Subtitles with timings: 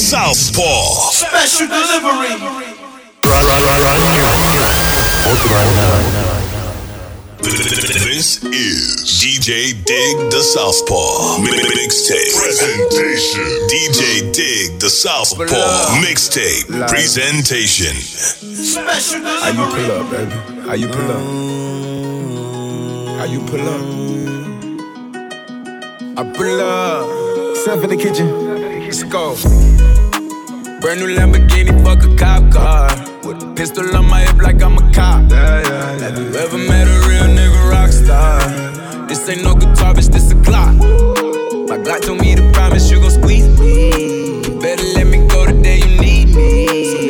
[0.00, 1.12] DJ Dig Da Southpaw.
[1.12, 2.32] Special delivery.
[8.08, 13.44] This is DJ Dig Da Southpaw mixtape presentation.
[13.68, 17.94] DJ Dig Da Southpaw mixtape presentation.
[18.00, 20.36] Special How you pull up, baby?
[20.66, 21.24] How you pull up?
[23.18, 23.82] How you pull up?
[26.16, 27.06] I pull up.
[27.58, 28.59] Self in the kitchen.
[28.90, 29.36] Let's go.
[30.80, 32.88] Brand new Lamborghini, fuck a cop car.
[33.22, 35.30] With a pistol on my hip like I'm a cop.
[35.30, 39.06] Yeah, yeah, Have you ever met a real nigga rock star?
[39.06, 40.74] This ain't no guitar, bitch, this a clock.
[41.68, 44.58] My Glock told me to promise you gon' squeeze me.
[44.58, 47.09] Better let me go the day you need me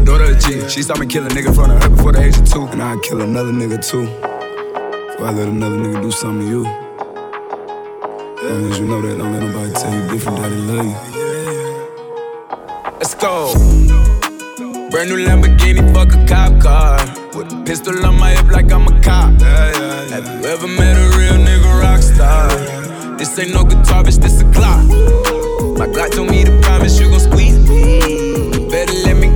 [0.05, 2.23] Daughter a G, she saw me kill a nigga in front of her before the
[2.23, 2.65] age of two.
[2.67, 4.05] And I'd kill another nigga too.
[4.05, 6.65] Before I let another nigga do something to you.
[6.65, 10.95] As Long as you know that, don't let nobody tell you different, daddy love you.
[12.97, 13.53] Let's go.
[14.89, 16.97] Brand new Lamborghini, fuck a cop car.
[17.35, 19.39] With a pistol on my hip like I'm a cop.
[19.41, 22.49] Have you ever met a real nigga rock star?
[23.17, 24.83] This ain't no guitar, bitch, this a clock.
[25.77, 28.67] My Glock told me to promise you gon' squeeze me.
[28.69, 29.35] Better let me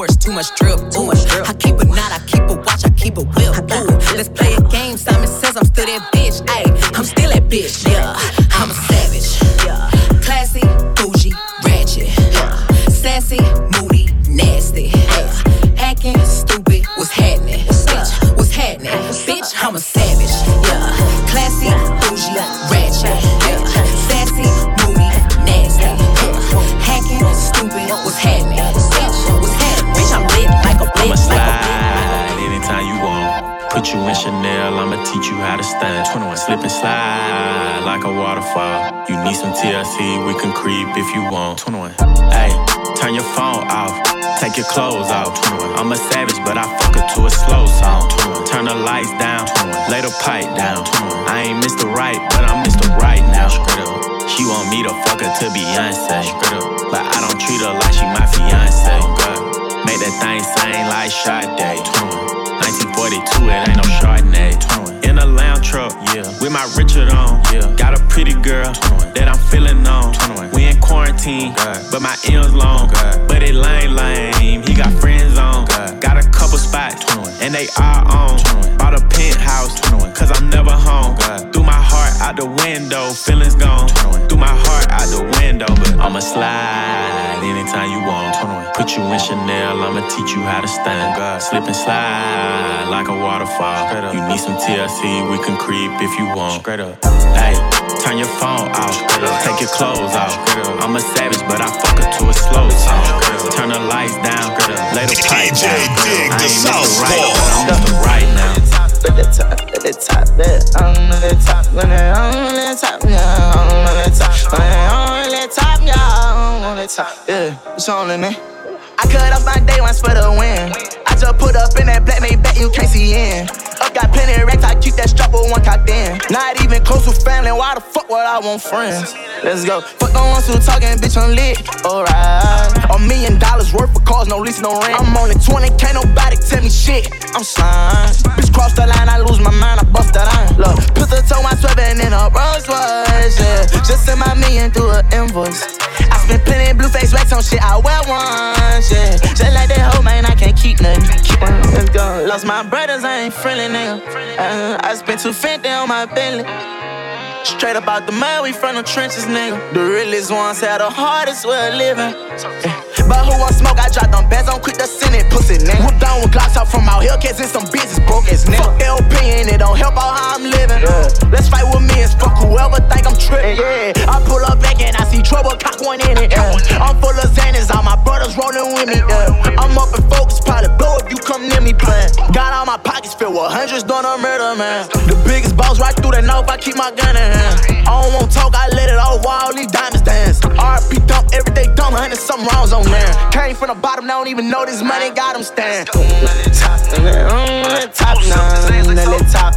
[0.31, 0.79] too much drip.
[0.97, 1.11] Ooh.
[1.45, 3.55] I keep a knot, I keep a watch, I keep a whip.
[3.71, 4.15] Ooh.
[4.15, 4.97] Let's play a game.
[4.97, 6.41] Simon says I'm still that bitch.
[6.47, 6.63] Ay.
[6.95, 7.87] I'm still that bitch.
[7.89, 8.15] Yeah,
[8.51, 9.29] I'm a savage.
[9.65, 9.89] Yeah,
[10.21, 10.61] classy,
[10.95, 11.33] bougie,
[11.63, 12.07] ratchet.
[12.33, 13.39] Yeah, sassy,
[13.73, 14.91] moody, nasty.
[14.93, 15.77] Yeah.
[15.77, 17.59] Acting stupid, what's happening?
[17.65, 18.91] Bitch, what's happening?
[19.27, 20.60] Bitch, I'm a savage.
[35.81, 36.05] Stand.
[36.05, 39.05] 21, slip and slide like a waterfall.
[39.09, 41.57] You need some TLC, we can creep if you want.
[41.57, 41.97] 21,
[42.29, 42.53] hey,
[43.01, 43.89] turn your phone off,
[44.37, 45.33] take your clothes off.
[45.57, 48.05] 21, I'm a savage, but I fuck her to a slow song.
[48.29, 50.85] 21, turn the lights down, 21, lay the pipe down.
[50.85, 51.89] 21, I ain't Mr.
[51.89, 52.85] Right, but I'm Mr.
[53.01, 53.49] Right now.
[53.49, 54.29] Straight up.
[54.29, 56.21] She want me to fuck her to Beyonce.
[56.21, 56.93] Straight up.
[56.93, 58.85] But I don't treat her like she my fiance.
[59.17, 59.39] God.
[59.85, 61.81] Make that thing sing like Sade.
[62.61, 65.00] 1942, it ain't no Chardonnay.
[65.11, 66.23] In a lounge truck, yeah.
[66.39, 67.67] With my Richard on, yeah.
[67.75, 68.71] Got a pretty girl
[69.11, 70.15] that I'm feeling on.
[70.53, 72.89] We in quarantine, oh, but my M's long.
[72.95, 74.63] Oh, but it lame, lame.
[74.63, 75.67] He got friends on.
[75.69, 77.03] Oh, got a couple spots,
[77.41, 78.39] and they are on.
[78.77, 79.81] Bought a penthouse,
[80.15, 81.17] cause I'm never home.
[81.51, 83.89] Threw my heart out the window, feelings gone.
[84.29, 88.31] Threw my heart out the window, but I'ma slide anytime you want.
[88.75, 91.19] Put you in Chanel, I'ma teach you how to stand.
[91.43, 93.91] Slip and slide like a waterfall.
[94.13, 96.61] You need some TLC, we can creep if you want.
[96.61, 96.93] Straight up.
[97.33, 97.57] Hey,
[98.05, 98.93] turn your phone off.
[99.41, 100.37] Take your clothes off.
[100.77, 103.21] I'm a savage, but I fuck her to a slow song.
[103.57, 104.53] Turn the lights down.
[104.93, 106.05] Lay the pipe DJ down.
[106.05, 107.01] Dig I the ain't Mr.
[107.01, 107.33] Right, Southpaw.
[107.33, 107.93] but I'm Mr.
[108.05, 108.53] Right now.
[109.01, 110.61] At the top, at the top, yeah.
[110.77, 113.53] I'm at the top, when I'm at the top, yeah.
[113.57, 115.97] I'm at the top, when I'm at the top, yeah.
[115.97, 117.73] I'm on the top, yeah.
[117.73, 118.37] It's on me.
[118.97, 120.71] I cut off my day ones for the win.
[121.07, 123.47] I just put up in that black made bet you can't see in.
[123.81, 126.21] Up got plenty of racks, I keep that strap with one cocked in.
[126.29, 129.13] Not even close with family, why the fuck would I want friends?
[129.43, 129.81] Let's go.
[129.81, 131.57] Fuck the ones who talking, bitch, I'm lit.
[131.81, 132.71] Alright.
[132.93, 134.93] A million dollars worth of cars, no lease, no rent.
[134.99, 137.09] I'm only 20, can't nobody tell me shit.
[137.33, 138.13] I'm slime.
[138.37, 140.61] Bitch, cross the line, I lose my mind, I bust that line.
[140.61, 143.65] Look, put the toe, my swerving in a Rolls Royce, yeah.
[143.81, 145.81] Just send my million through an invoice.
[146.11, 146.70] I spent plenty
[147.01, 149.17] blue face on shit I wear once, yeah.
[149.17, 151.90] Just like that hoe, man, I can't keep nothing.
[152.01, 152.27] Let's.
[152.27, 154.01] Lost my brothers, I ain't friendly, nigga.
[154.37, 156.45] Uh, I spent 250 on my Bentley.
[157.43, 159.57] Straight up out the mud, we from the trenches, nigga.
[159.73, 162.13] The realest ones had the hardest way of living.
[163.09, 163.79] But who want smoke?
[163.81, 165.81] I dropped them bands on quick to send it, pussy nigga.
[165.81, 168.61] Whoop down with Glocks out from out Hellcats and some business broke ass nigga.
[168.61, 170.79] Fuck LP and it don't help out how I'm living.
[171.33, 173.57] Let's fight with me and fuck whoever think I'm tripping.
[173.57, 176.31] Yeah, I pull up back and I see trouble, cock one in it.
[176.31, 176.55] Yeah.
[176.77, 179.01] I'm full of Xanax, all my brothers rolling with me.
[179.01, 179.59] Yeah.
[179.59, 182.31] I'm up and focus, probably blow if you come near me playing.
[182.31, 184.87] Got all my pockets filled with hundreds, doing a murder, man.
[185.11, 187.87] The biggest boss right through the know if I keep my gun in hand.
[187.87, 190.39] I don't want talk, I let it all all these diamonds dance.
[190.39, 193.11] RP dump, everyday dumb, hundred something rounds on there.
[193.31, 195.87] Came from the bottom, they don't even know this money got them stand.
[195.87, 196.03] Top,
[196.55, 198.51] top, top, now, top, top,
[199.31, 199.53] top,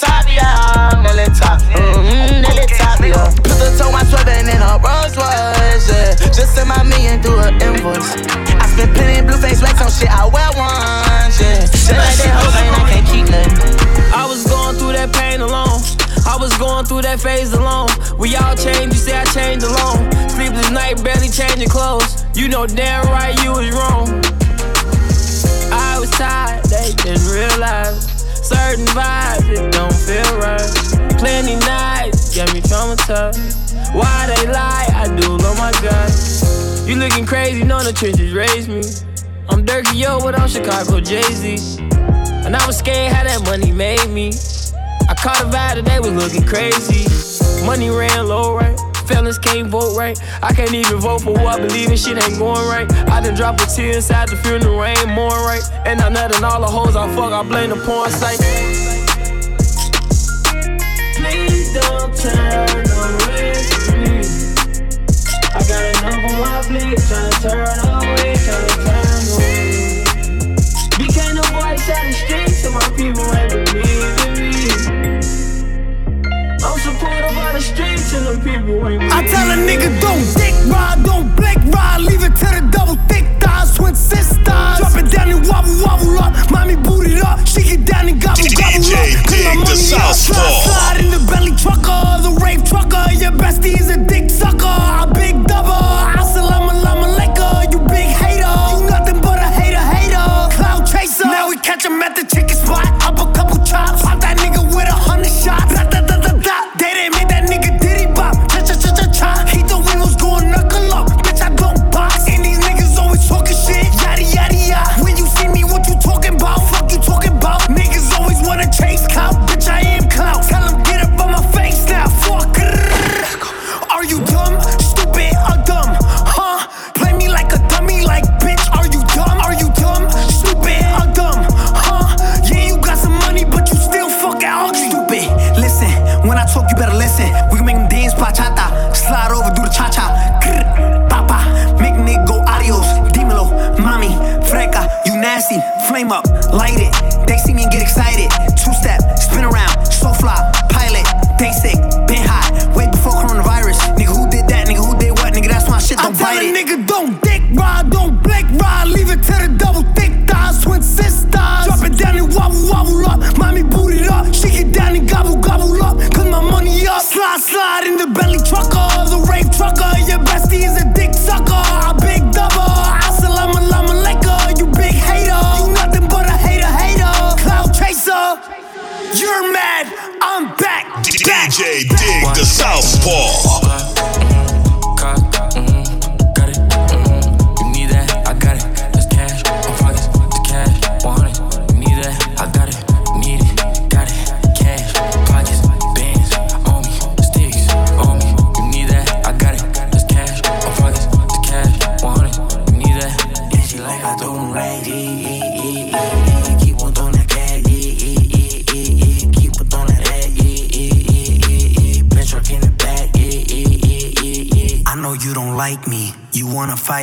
[0.00, 0.90] top, yeah,
[1.36, 3.28] top, top, yeah.
[3.44, 6.16] Put the toe, my swerving in a Rolls Royce, yeah.
[6.32, 8.16] Just send my million through an invoice.
[8.56, 11.68] I spent plenty blue face wax on shit I wear once, yeah.
[11.68, 13.72] Just like that hoe, man, I can't keep nothing.
[14.12, 15.80] I was going through that pain alone.
[16.26, 17.88] I was going through that phase alone.
[18.18, 20.10] We all changed, you say I changed alone.
[20.28, 22.24] Sleepless night, barely changing clothes.
[22.34, 24.08] You know damn right you was wrong.
[25.72, 28.04] I was tired, they didn't realize.
[28.44, 31.18] Certain vibes, it don't feel right.
[31.18, 33.94] Plenty nights, get me traumatized.
[33.94, 36.10] Why they lie, I do, oh my god.
[36.88, 38.82] You looking crazy, know the trenches raised me.
[39.48, 41.82] I'm Durkio, but I'm Chicago Jay-Z.
[42.44, 44.32] And I was scared how that money made me.
[45.08, 47.04] I caught a vibe that they was looking crazy.
[47.64, 48.78] Money ran low, right?
[49.06, 50.18] Felons can't vote right.
[50.42, 51.96] I can't even vote for who I believe in.
[51.96, 52.90] Shit ain't going right.
[53.08, 55.62] I done dropped a tear inside the funeral rain, more right.
[55.86, 57.32] And I nutted all the hoes I fuck.
[57.32, 58.97] I blame the porn site.
[62.34, 64.20] Don't turn away from me.
[65.54, 69.56] I got enough on my plate, tryna turn away, tryna turn away.
[71.48, 73.88] Voice out the streets, so my people ain't me.
[76.60, 80.54] I'm supportive of the streets, and the people ain't I tell a nigga don't dick
[80.68, 84.44] ride, don't blink ride, leave it to the double thick thighs, twin sisters.
[84.44, 88.20] Drop it down and wobble wobble up, mommy boot it up, she get down and
[88.20, 89.30] gobble gobble DJ up.
[89.44, 91.22] My money up, slide, slide in the
[92.68, 94.87] trucker, your bestie is a dick sucker,
[181.58, 181.88] DJ.
[181.88, 183.67] Dig Da Southpaw.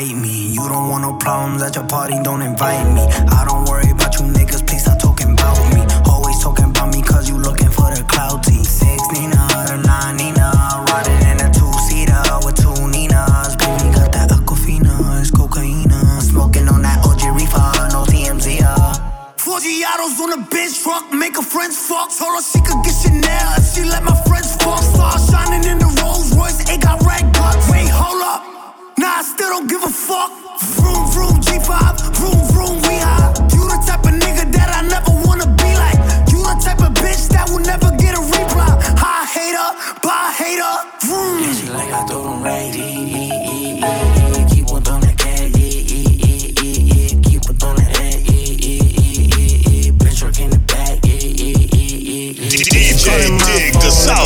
[0.03, 0.47] Me.
[0.47, 3.14] You don't want no problems at your party, don't invite me.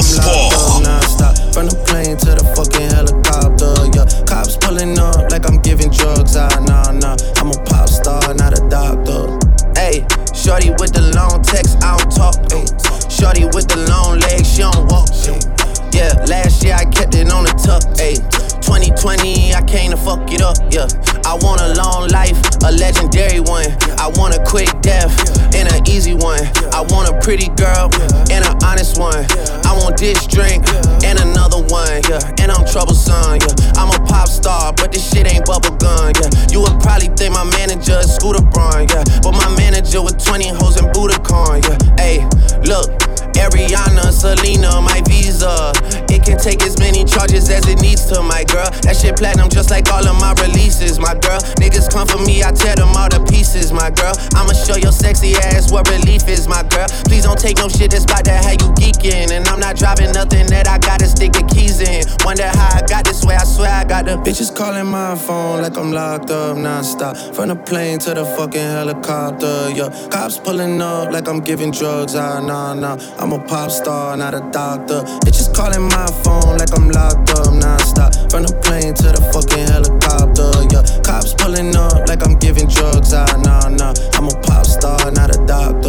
[0.02, 0.69] Southpaw.
[57.50, 59.32] Take no shit that's about to have you geeking.
[59.32, 62.06] And I'm not driving nothing that I gotta stick the keys in.
[62.24, 65.62] Wonder how I got this way, I swear I got the bitches calling my phone
[65.62, 67.34] like I'm locked up nonstop.
[67.34, 69.90] From the plane to the fucking helicopter, yeah.
[70.10, 72.98] Cops pulling up like I'm giving drugs, ah, nah, nah.
[73.18, 75.02] I'm a pop star, not a doctor.
[75.26, 78.30] Bitches calling my phone like I'm locked up nonstop.
[78.30, 80.86] From the plane to the fucking helicopter, yeah.
[81.02, 83.94] Cops pulling up like I'm giving drugs, ah, nah, nah.
[84.14, 85.89] I'm a pop star, not a doctor.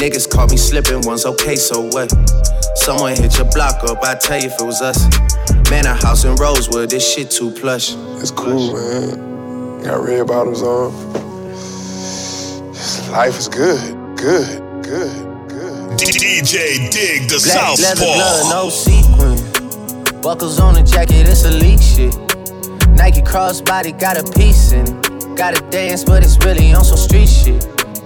[0.00, 2.10] Niggas caught me slipping once, okay, so what?
[2.74, 4.98] Someone hit your block up, I tell you if it was us.
[5.68, 7.94] Man, a house in Rosewood, this shit too plush.
[8.16, 9.82] It's cool, man.
[9.82, 10.94] Got red bottoms on.
[13.12, 15.98] Life is good, good, good, good.
[15.98, 18.62] DJ Dig the Black leather glove, Southpaw.
[18.62, 20.22] no sequin.
[20.22, 22.16] Buckles on the jacket, it's elite shit.
[22.96, 25.36] Nike crossbody got a piece in it.
[25.36, 27.79] Gotta dance, but it's really on some street shit.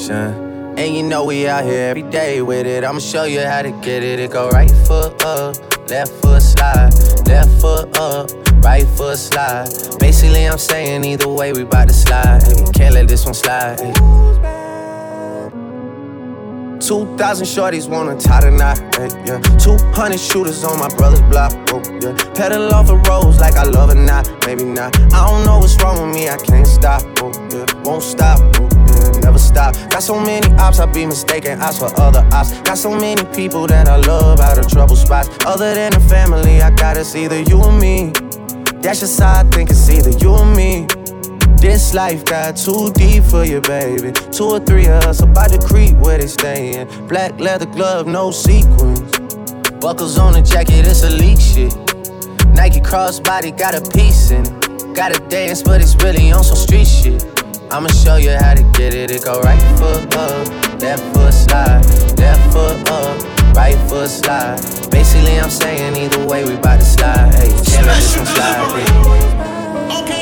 [0.00, 2.82] And you know we out here every day with it.
[2.82, 4.18] I'ma show you how to get it.
[4.18, 5.56] It go right foot up,
[5.88, 6.92] left foot slide,
[7.26, 8.30] left foot up,
[8.64, 9.68] right foot slide.
[9.98, 12.42] Basically, I'm saying either way we bout to slide.
[12.42, 13.80] Hey, can't let this one slide.
[13.80, 13.92] Hey.
[16.80, 19.38] 2,000 shorties wanna tie the knot, hey, yeah.
[19.58, 22.12] 200 shooters on my brother's block, oh, yeah.
[22.34, 24.96] Pedal off the roads like I love it, not, maybe not.
[25.14, 27.66] I don't know what's wrong with me, I can't stop, oh, yeah.
[27.84, 28.81] Won't stop, oh,
[29.22, 29.74] never stop.
[29.90, 32.52] Got so many ops, I be mistaken ops for other ops.
[32.62, 35.28] Got so many people that I love out of trouble spots.
[35.46, 38.12] Other than the family, I got it's either you or me.
[38.82, 40.86] That's just how I think it's either you or me.
[41.62, 44.10] This life got too deep for you, baby.
[44.32, 46.88] Two or three of us about to creep where they stayin'.
[47.06, 49.00] Black leather glove, no sequins.
[49.80, 51.76] Buckles on the jacket, it's elite shit.
[52.48, 54.94] Nike crossbody got a piece in it.
[54.94, 57.31] Gotta dance, but it's really on some street shit.
[57.72, 59.10] I'ma show you how to get it.
[59.10, 60.46] It go right foot up,
[60.82, 61.82] left foot slide,
[62.18, 64.60] left foot up, right foot slide.
[64.90, 67.32] Basically, I'm saying either way, we bout to slide.
[67.32, 69.32] Hey, this one slide.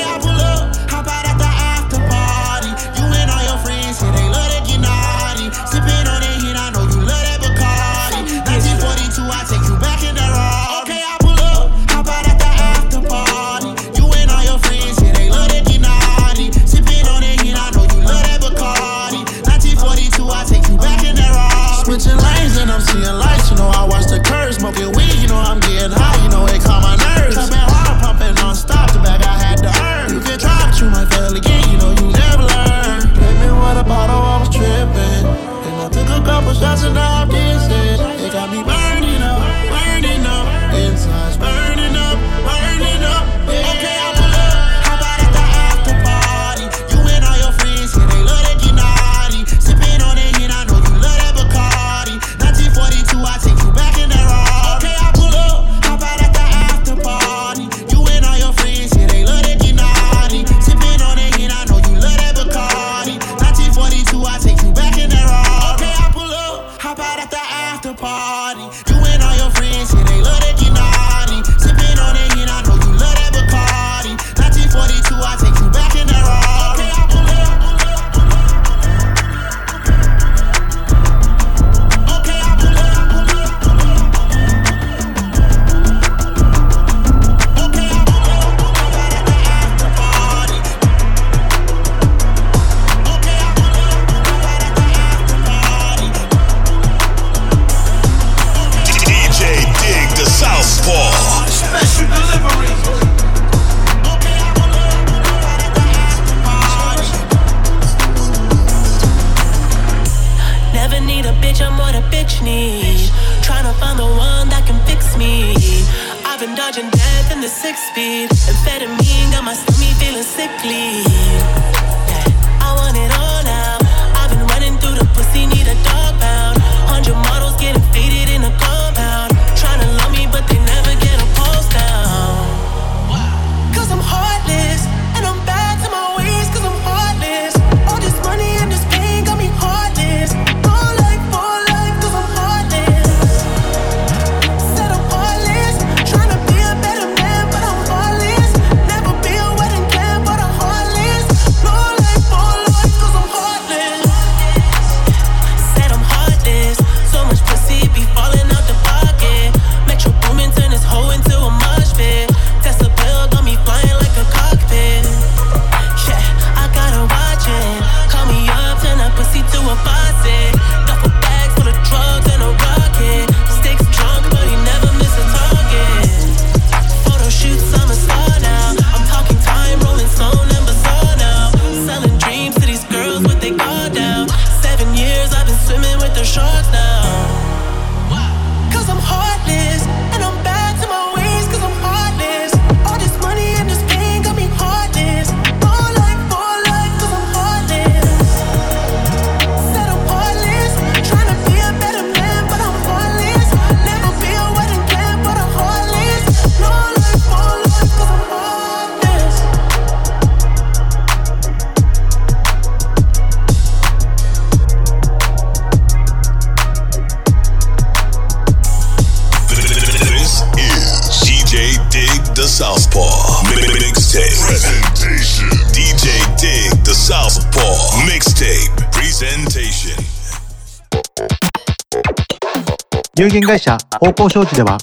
[233.31, 234.77] 限会社方向商事では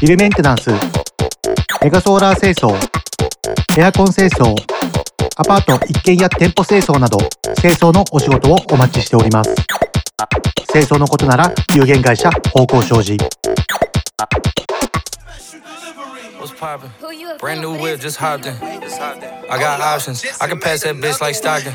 [0.00, 0.70] ビルメンテナンス
[1.82, 2.72] メガソーラー清掃
[3.76, 4.54] エアコン清掃
[5.36, 7.18] アパート一軒や店舗清掃など
[7.60, 9.56] 清掃のお仕事をお待ちしております
[10.70, 13.16] 清掃のことなら有限会社方向商事
[16.38, 16.88] What's poppin'?
[17.40, 18.54] Brand new whip, just hopped in.
[19.50, 20.24] I got options.
[20.40, 21.74] I can pass that bitch like Stockton.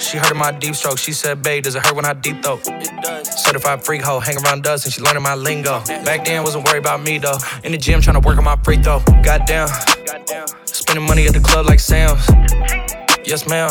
[0.00, 0.98] She heard of my deep stroke.
[0.98, 2.62] She said, babe, does it hurt when I deep throat?
[2.66, 3.44] It does.
[3.44, 5.80] Certified freak hoe, hang around us and she learning my lingo.
[6.04, 7.36] Back then, wasn't worried about me though.
[7.64, 9.00] In the gym, trying to work on my free throw.
[9.22, 9.68] Goddamn.
[10.64, 12.26] Spending money at the club like Sam's.
[13.24, 13.70] Yes, ma'am.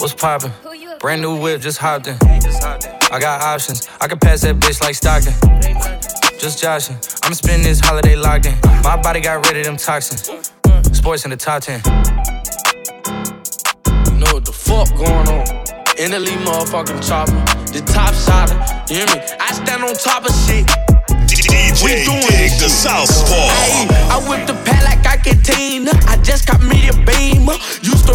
[0.00, 0.52] What's poppin'?
[1.00, 2.16] Brand new whip, just hopped in.
[3.10, 3.88] I got options.
[4.00, 5.32] I can pass that bitch like Stockton.
[6.38, 6.94] Just joshin'.
[7.24, 8.54] I'ma spend this holiday locked in.
[8.84, 10.52] My body got rid of them toxins.
[10.92, 11.82] Sports in the top 10.
[14.06, 15.46] You know what the fuck going on?
[15.98, 17.32] In the lead motherfucking chopper.
[17.72, 18.50] The top shot.
[18.88, 19.20] You hear me?
[19.40, 20.64] I stand on top of shit.
[21.26, 23.48] DJ Dig Da Southpaw.
[23.50, 25.90] Hey, I whip the pad like I can Tina.
[26.06, 27.58] I just got me a beamer.
[27.82, 28.07] Used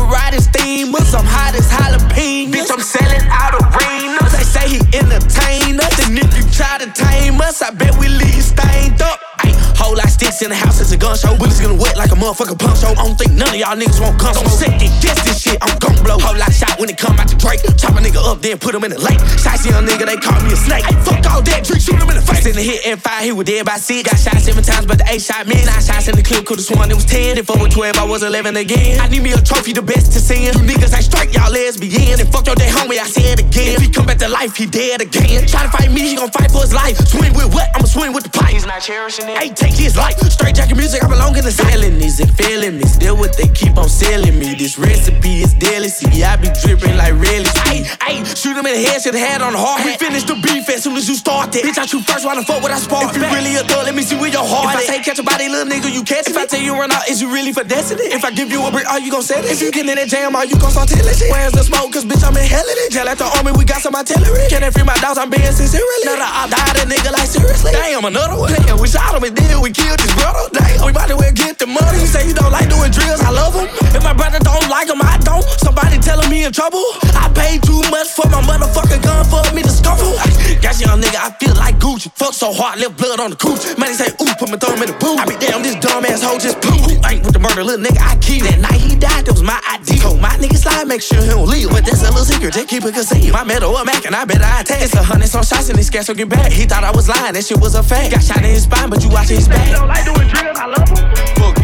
[11.14, 11.38] gun show.
[11.38, 11.83] Bullets gonna
[12.24, 12.92] wet like a motherfucking pump show.
[12.92, 14.34] I don't think none of y'all niggas won't come.
[14.34, 16.18] So I'm second guess this shit, I'm gon' blow.
[16.20, 17.60] Whole lot shot when it come out the Drake.
[17.76, 19.20] Chop a nigga up, then put him in the lake.
[19.36, 20.88] Shiesty young nigga, they call me a snake.
[20.88, 22.46] Ay, fuck all that, drink, shoot him in the face.
[22.48, 24.08] In the hit and fire, he was dead by six.
[24.08, 25.60] Got shot seven times, but the eight shot me.
[25.64, 27.38] Nine shots in the clip, could've sworn it was ten.
[27.38, 29.00] If I was 12, I was 11 again.
[29.00, 30.56] I need me a trophy, the best to send.
[30.56, 32.20] You niggas ain't strike, y'all lesbian.
[32.20, 33.76] And fuck your day homie, I say it again.
[33.76, 35.46] If he come back to life, he dead again.
[35.48, 36.98] Try to fight me, he gon' fight for his life.
[37.08, 37.68] Swing with what?
[37.76, 38.54] I'ma swing with the pipe.
[38.54, 39.38] He's not cherishing it.
[39.38, 40.18] Hey, take his life.
[40.32, 42.86] Straight jacket music, I belong in the silence and feeling me.
[42.86, 44.54] Still what they keep on selling me.
[44.54, 45.90] This recipe is deadly.
[45.90, 47.50] See, I be dripping like really.
[47.66, 49.86] Hey, hey, shoot him in the head, have had on the heart.
[49.86, 51.66] We finish the beef as soon as you start it.
[51.66, 53.10] Bitch, I shoot first, why the fuck would I spark?
[53.10, 55.20] If you really a thug, let me see where your heart If I say catch
[55.20, 56.36] a body, little nigga, you catch it.
[56.36, 58.14] If I tell you run out, is you really for destiny?
[58.14, 59.50] If I give you a brick, are you gon' sell it?
[59.50, 61.32] If you get in that jam, are you gon' start telling shit?
[61.32, 61.94] Where's the smoke?
[61.94, 62.94] Cause bitch, I'm in hell in it.
[62.94, 64.46] Jail at the army, we got some artillery.
[64.50, 65.18] Can they free my dogs?
[65.18, 66.06] I'm being sincerely.
[66.06, 67.74] Now I died a nigga like seriously.
[67.74, 68.54] Damn, another one.
[68.54, 70.46] Damn, we shot him and then we killed his brother.
[70.54, 72.03] Damn, we about to get the money.
[72.04, 73.64] You say you don't like doing drills, I love them.
[73.96, 75.40] If my brother don't like them, I don't.
[75.64, 76.84] Somebody telling me in trouble.
[77.16, 80.12] I paid too much for my motherfucking gun for me to scuffle.
[80.60, 82.12] Got young nigga, I feel like Gucci.
[82.12, 83.80] Fuck so hard, left blood on the cooch.
[83.80, 85.16] Man, they say, ooh, put my thumb in the boot.
[85.16, 86.76] I be damn, this dumb ass hoe just poo.
[87.08, 88.44] Ain't with the murder, little nigga, I keep.
[88.44, 90.04] That night he died, that was my ID.
[90.04, 91.72] Told my nigga slide, make sure he don't leave.
[91.72, 93.32] But that's a little secret, just keep it concealed.
[93.32, 94.84] My metal a Mac, and I bet I attack.
[94.84, 96.52] It's a hundred some shots, and he scared to get back.
[96.52, 98.12] He thought I was lying, that shit was a fact.
[98.12, 99.72] Got shot in his spine, but you watching his back.
[99.72, 101.24] don't like doing drills, I love him.
[101.40, 101.64] Fuck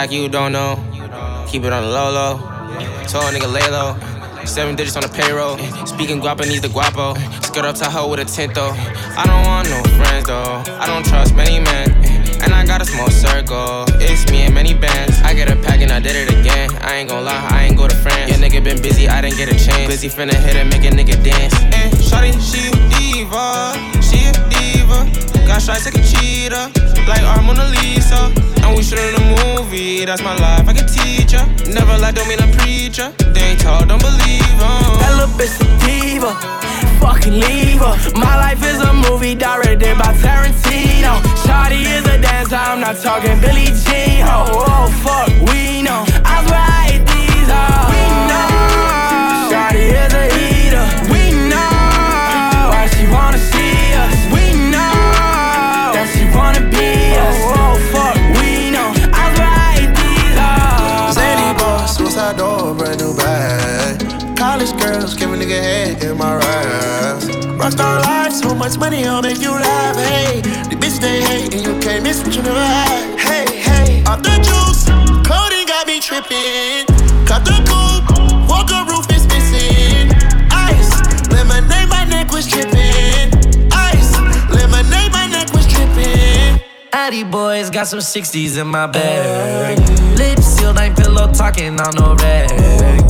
[0.00, 0.80] like you don't know.
[1.46, 2.38] Keep it on the low low.
[3.12, 3.92] Told a nigga lay low.
[4.46, 5.58] Seven digits on the payroll.
[5.84, 7.12] Speaking Guapanese the guapo.
[7.42, 8.72] Skirt up Tahoe with a tint though.
[9.20, 10.64] I don't want no friends though.
[10.82, 11.90] I don't trust many men.
[12.40, 13.84] And I got a small circle.
[14.00, 15.20] It's me and many bands.
[15.20, 16.70] I get a pack and I did it again.
[16.80, 18.30] I ain't gon' lie, I ain't go to France.
[18.30, 19.86] Yeah, nigga been busy, I didn't get a chance.
[19.86, 21.52] Busy finna hit and make a nigga dance.
[21.76, 23.99] And shawty, she diva.
[25.50, 26.70] Got shots like a cheetah,
[27.08, 28.30] like our Mona Lisa.
[28.62, 31.44] And we shooting a movie, that's my life, I can teach ya.
[31.66, 33.10] Never lie, don't mean a preacher.
[33.34, 35.02] They ain't tall, don't believe em.
[35.02, 36.38] That bitch diva,
[37.02, 37.98] fucking leave her.
[38.14, 41.18] My life is a movie directed by Tarantino.
[41.42, 44.22] Shawty is a dancer, I'm not talking Billie Jean.
[44.30, 46.04] Oh, oh fuck, we know.
[46.22, 47.99] I swear I hate these hoes.
[65.50, 67.26] Nigga head in my raps.
[67.58, 69.96] Rockstar life, so much money, I'll make you laugh.
[69.96, 73.18] Hey, the bitch they hate, and you can't miss what you never had.
[73.18, 74.84] Hey, hey, off the juice,
[75.26, 76.86] clothing got me tripping.
[77.26, 80.12] Cut the coupe, walker roof is missing.
[80.50, 80.90] Ice,
[81.30, 83.30] lemonade, my neck was tripping.
[83.72, 84.18] Ice,
[84.50, 86.60] lemonade, my neck was dripping.
[86.92, 89.78] Addy boys got some 60s in my bag.
[90.16, 93.09] Lips sealed, ain't pillow talking on no rag.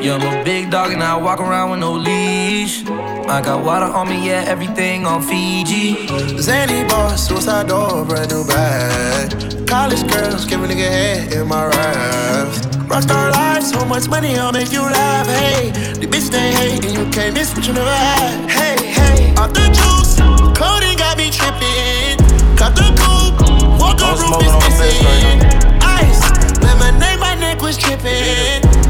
[0.00, 2.86] Yeah, I'm a big dog and I walk around with no leash.
[2.86, 6.06] I got water on me, yeah, everything on Fiji.
[6.38, 9.66] Zany boss, suicide door, brand new bag.
[9.66, 12.60] College girls, give a nigga head in my raps.
[12.86, 15.26] Rockstar life, so much money, I'll make you laugh.
[15.26, 18.48] Hey, the bitch they hate, and you can't miss what you never had.
[18.48, 20.14] Hey, hey, off the juice,
[20.56, 22.22] clothing got me tripping.
[22.56, 25.42] Cut the coupe, walk on roof is missing.
[25.82, 26.22] Ice,
[26.62, 28.87] lemonade, my neck was tripping.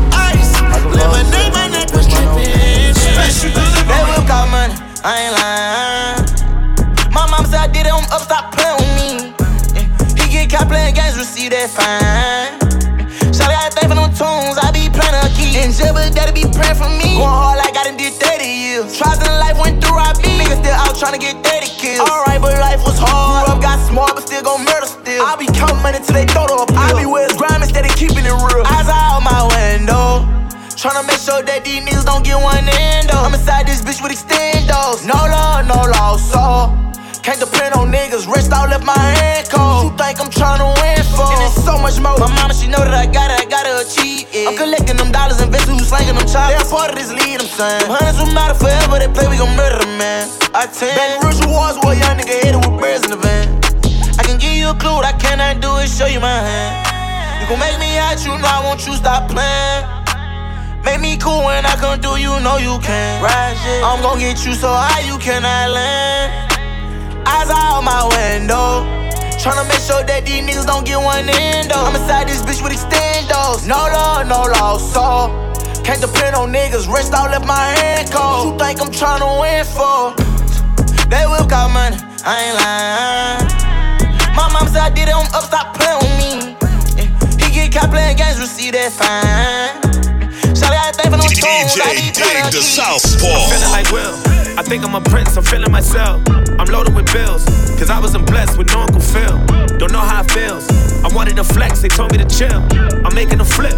[0.98, 2.94] Lemonade, my neck was tripping.
[3.88, 7.12] They will call money, I ain't lying.
[7.14, 9.11] My mom said I did it, I'm up, stop playing with me.
[9.78, 9.87] Eh,
[10.18, 12.68] he get caught playing games, receive that fine.
[13.58, 15.58] Got a thing for them tunes, I be playing a key.
[15.58, 17.18] And but daddy be praying for me.
[17.18, 18.94] Going hard like I done did 30 years.
[18.94, 20.30] Trials in life went through, I be.
[20.38, 22.06] Niggas still out trying to get 30 kills.
[22.06, 23.48] Alright, but life was hard.
[23.48, 25.26] Grew up, got smart, but still gon' murder still.
[25.26, 26.78] I be counting money till they throw to a pill.
[26.78, 28.62] I be it's grime instead of keeping it real.
[28.62, 29.97] Eyes out my window.
[30.78, 33.26] Tryna make sure that these niggas don't get one in though.
[33.26, 35.02] I'm inside this bitch with extendos.
[35.02, 36.70] No love, no loss, so
[37.18, 38.30] can't depend on niggas.
[38.30, 39.90] Rich out left my hand cold.
[39.90, 41.26] You think I'm tryna win for?
[41.34, 42.14] And it's so much more.
[42.22, 44.46] My mama, she know that I got it, I gotta achieve it.
[44.46, 46.54] I'm collecting them dollars, investing who's slanging them chops.
[46.54, 47.82] They're part of this lead, I'm saying.
[47.82, 50.30] Them hundreds will matter forever, they play, we gon' murder them, man.
[50.54, 53.50] I tell Baton Rouge Wars, where young nigga hit it with birds in the van.
[54.14, 57.42] I can give you a clue, what I cannot do is show you my hand.
[57.42, 59.97] You gon' make me out, you know I won't you stop playing.
[60.88, 63.20] Make me cool when I come through, you know you can.
[63.85, 66.33] I'm gon' get you so high you cannot land.
[67.29, 68.88] Eyes out my window.
[69.37, 71.85] Tryna make sure that these niggas don't get one in though.
[71.85, 73.68] I'm inside this bitch with extendos.
[73.68, 75.29] No love, no loss, so
[75.85, 76.88] can't depend on niggas.
[76.88, 78.57] Rest out left my hand cold.
[78.57, 80.16] You think I'm tryna win for?
[81.12, 83.44] They will call money, I ain't lying.
[84.33, 86.57] My mom said I did it, I'm up, stop playing with me.
[87.44, 89.88] He get caught playing games, receive that fine.
[90.88, 92.62] Shawty got a thing for I Dig the a key.
[92.62, 93.29] Southpaw.
[93.29, 94.14] I'm feeling like Will.
[94.59, 96.22] I think I'm a prince, I'm feeling myself.
[96.59, 97.44] I'm loaded with bills,
[97.79, 99.38] cause I wasn't blessed with no Uncle Phil.
[99.79, 100.66] Don't know how it feels.
[101.05, 102.64] I wanted to flex, they told me to chill.
[103.05, 103.74] I'm making a flip.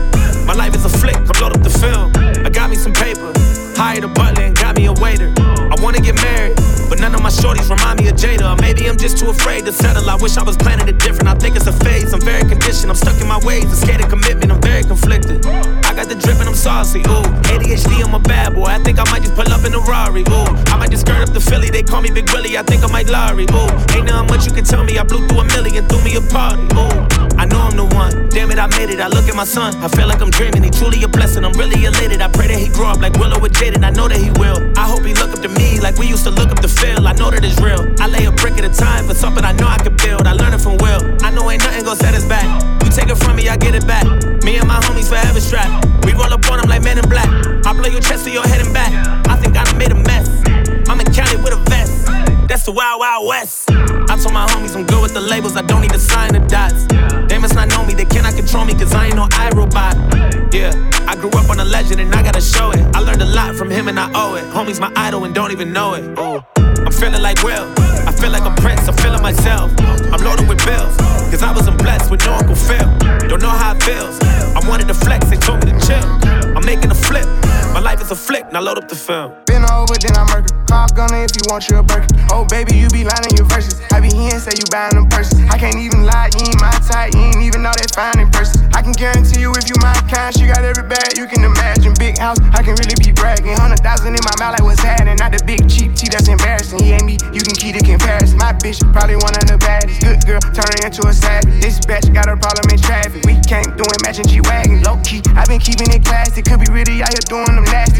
[0.46, 2.12] My life is a flick, I'm load up the film.
[2.46, 3.33] I got me some paper,
[3.81, 5.33] hired a butler and got me a waiter.
[5.40, 6.55] I wanna get married,
[6.90, 8.61] but none of my shorties remind me of Jada.
[8.61, 10.05] Maybe I'm just too afraid to settle.
[10.11, 11.29] I wish I was planning it different.
[11.29, 12.12] I think it's a phase.
[12.12, 12.90] I'm very conditioned.
[12.90, 13.64] I'm stuck in my ways.
[13.64, 14.53] I'm scared of commitment.
[14.53, 15.47] I'm very conflicted.
[15.47, 17.01] I got the drip and I'm saucy.
[17.09, 18.69] Ooh, ADHD, I'm a bad boy.
[18.69, 20.29] I think I might just pull up in a Rari.
[20.29, 21.71] Ooh, I might just skirt up the Philly.
[21.71, 22.59] They call me Big Willie.
[22.59, 23.49] I think I might Larry.
[23.49, 24.99] Ooh, ain't nothing much you can tell me.
[24.99, 26.69] I blew through a million, threw me a party.
[26.77, 26.93] Ooh,
[27.40, 28.29] I know I'm the one.
[28.29, 29.01] Damn it, I made it.
[29.01, 29.73] I look at my son.
[29.81, 30.64] I feel like I'm dreaming.
[30.64, 31.45] He truly a blessing.
[31.45, 32.21] I'm really elated.
[32.21, 34.59] I pray that he grow up like Willow with I know that he will.
[34.76, 37.06] I hope he look up to me like we used to look up to Phil.
[37.06, 37.87] I know that it's real.
[38.00, 40.26] I lay a brick at a time for something I know I can build.
[40.26, 41.02] I learned it from Will.
[41.22, 42.46] I know ain't nothing gonna set us back.
[42.85, 44.04] You take it from me, I get it back.
[44.42, 45.87] Me and my homies forever strapped.
[46.04, 47.30] We roll up on them like men in black.
[47.66, 48.90] I blow your chest to your head and back.
[49.28, 50.28] I think I done made a mess.
[50.88, 52.06] I'm in county with a vest.
[52.50, 53.70] That's the wild, wild west.
[53.70, 56.40] I told my homies I'm good with the labels, I don't need to sign the
[56.50, 56.87] dots.
[57.30, 60.52] They must not know me, they cannot control me, cause I ain't no iRobot.
[60.52, 60.74] Yeah,
[61.90, 62.96] I grew up on a legend and I gotta show it.
[62.96, 64.44] I learned a lot from him and I owe it.
[64.55, 66.05] Homie's my idol and don't even know it.
[66.18, 67.66] I'm feeling like Will.
[68.07, 69.72] I feel like a prince, I'm feeling myself.
[70.12, 70.96] I'm loaded with bills,
[71.31, 72.87] cause I wasn't blessed with no Uncle Phil.
[73.29, 74.18] Don't know how it feels.
[74.55, 75.89] I wanted to flex, they told me to chill.
[78.11, 79.31] A flick, now load up the film.
[79.46, 80.51] Been over, then I murder.
[80.66, 82.11] Call gunner if you want your burger.
[82.35, 83.79] Oh, baby, you be lying your verses.
[83.94, 85.38] I be here and say you buying them purses.
[85.46, 88.27] I can't even lie, you ain't my type, you ain't even know that fine in
[88.35, 88.66] person.
[88.75, 91.94] I can guarantee you if you my kind, she got every bag you can imagine.
[92.03, 93.55] Big house, I can really be bragging.
[93.55, 95.14] Hundred thousand in my mouth, like what's happening?
[95.14, 96.83] Not the big cheap tea that's embarrassing.
[96.83, 98.42] He ain't me, you can keep the comparison.
[98.42, 100.03] My bitch, probably one of the baddest.
[100.03, 101.62] Good girl, turning into a savage.
[101.62, 103.23] This bitch got a problem in traffic.
[103.23, 104.83] We can't do it, matching G Wagon.
[104.83, 106.42] Low key, i been keeping it classy.
[106.42, 107.99] Could be really out here doing them nasty.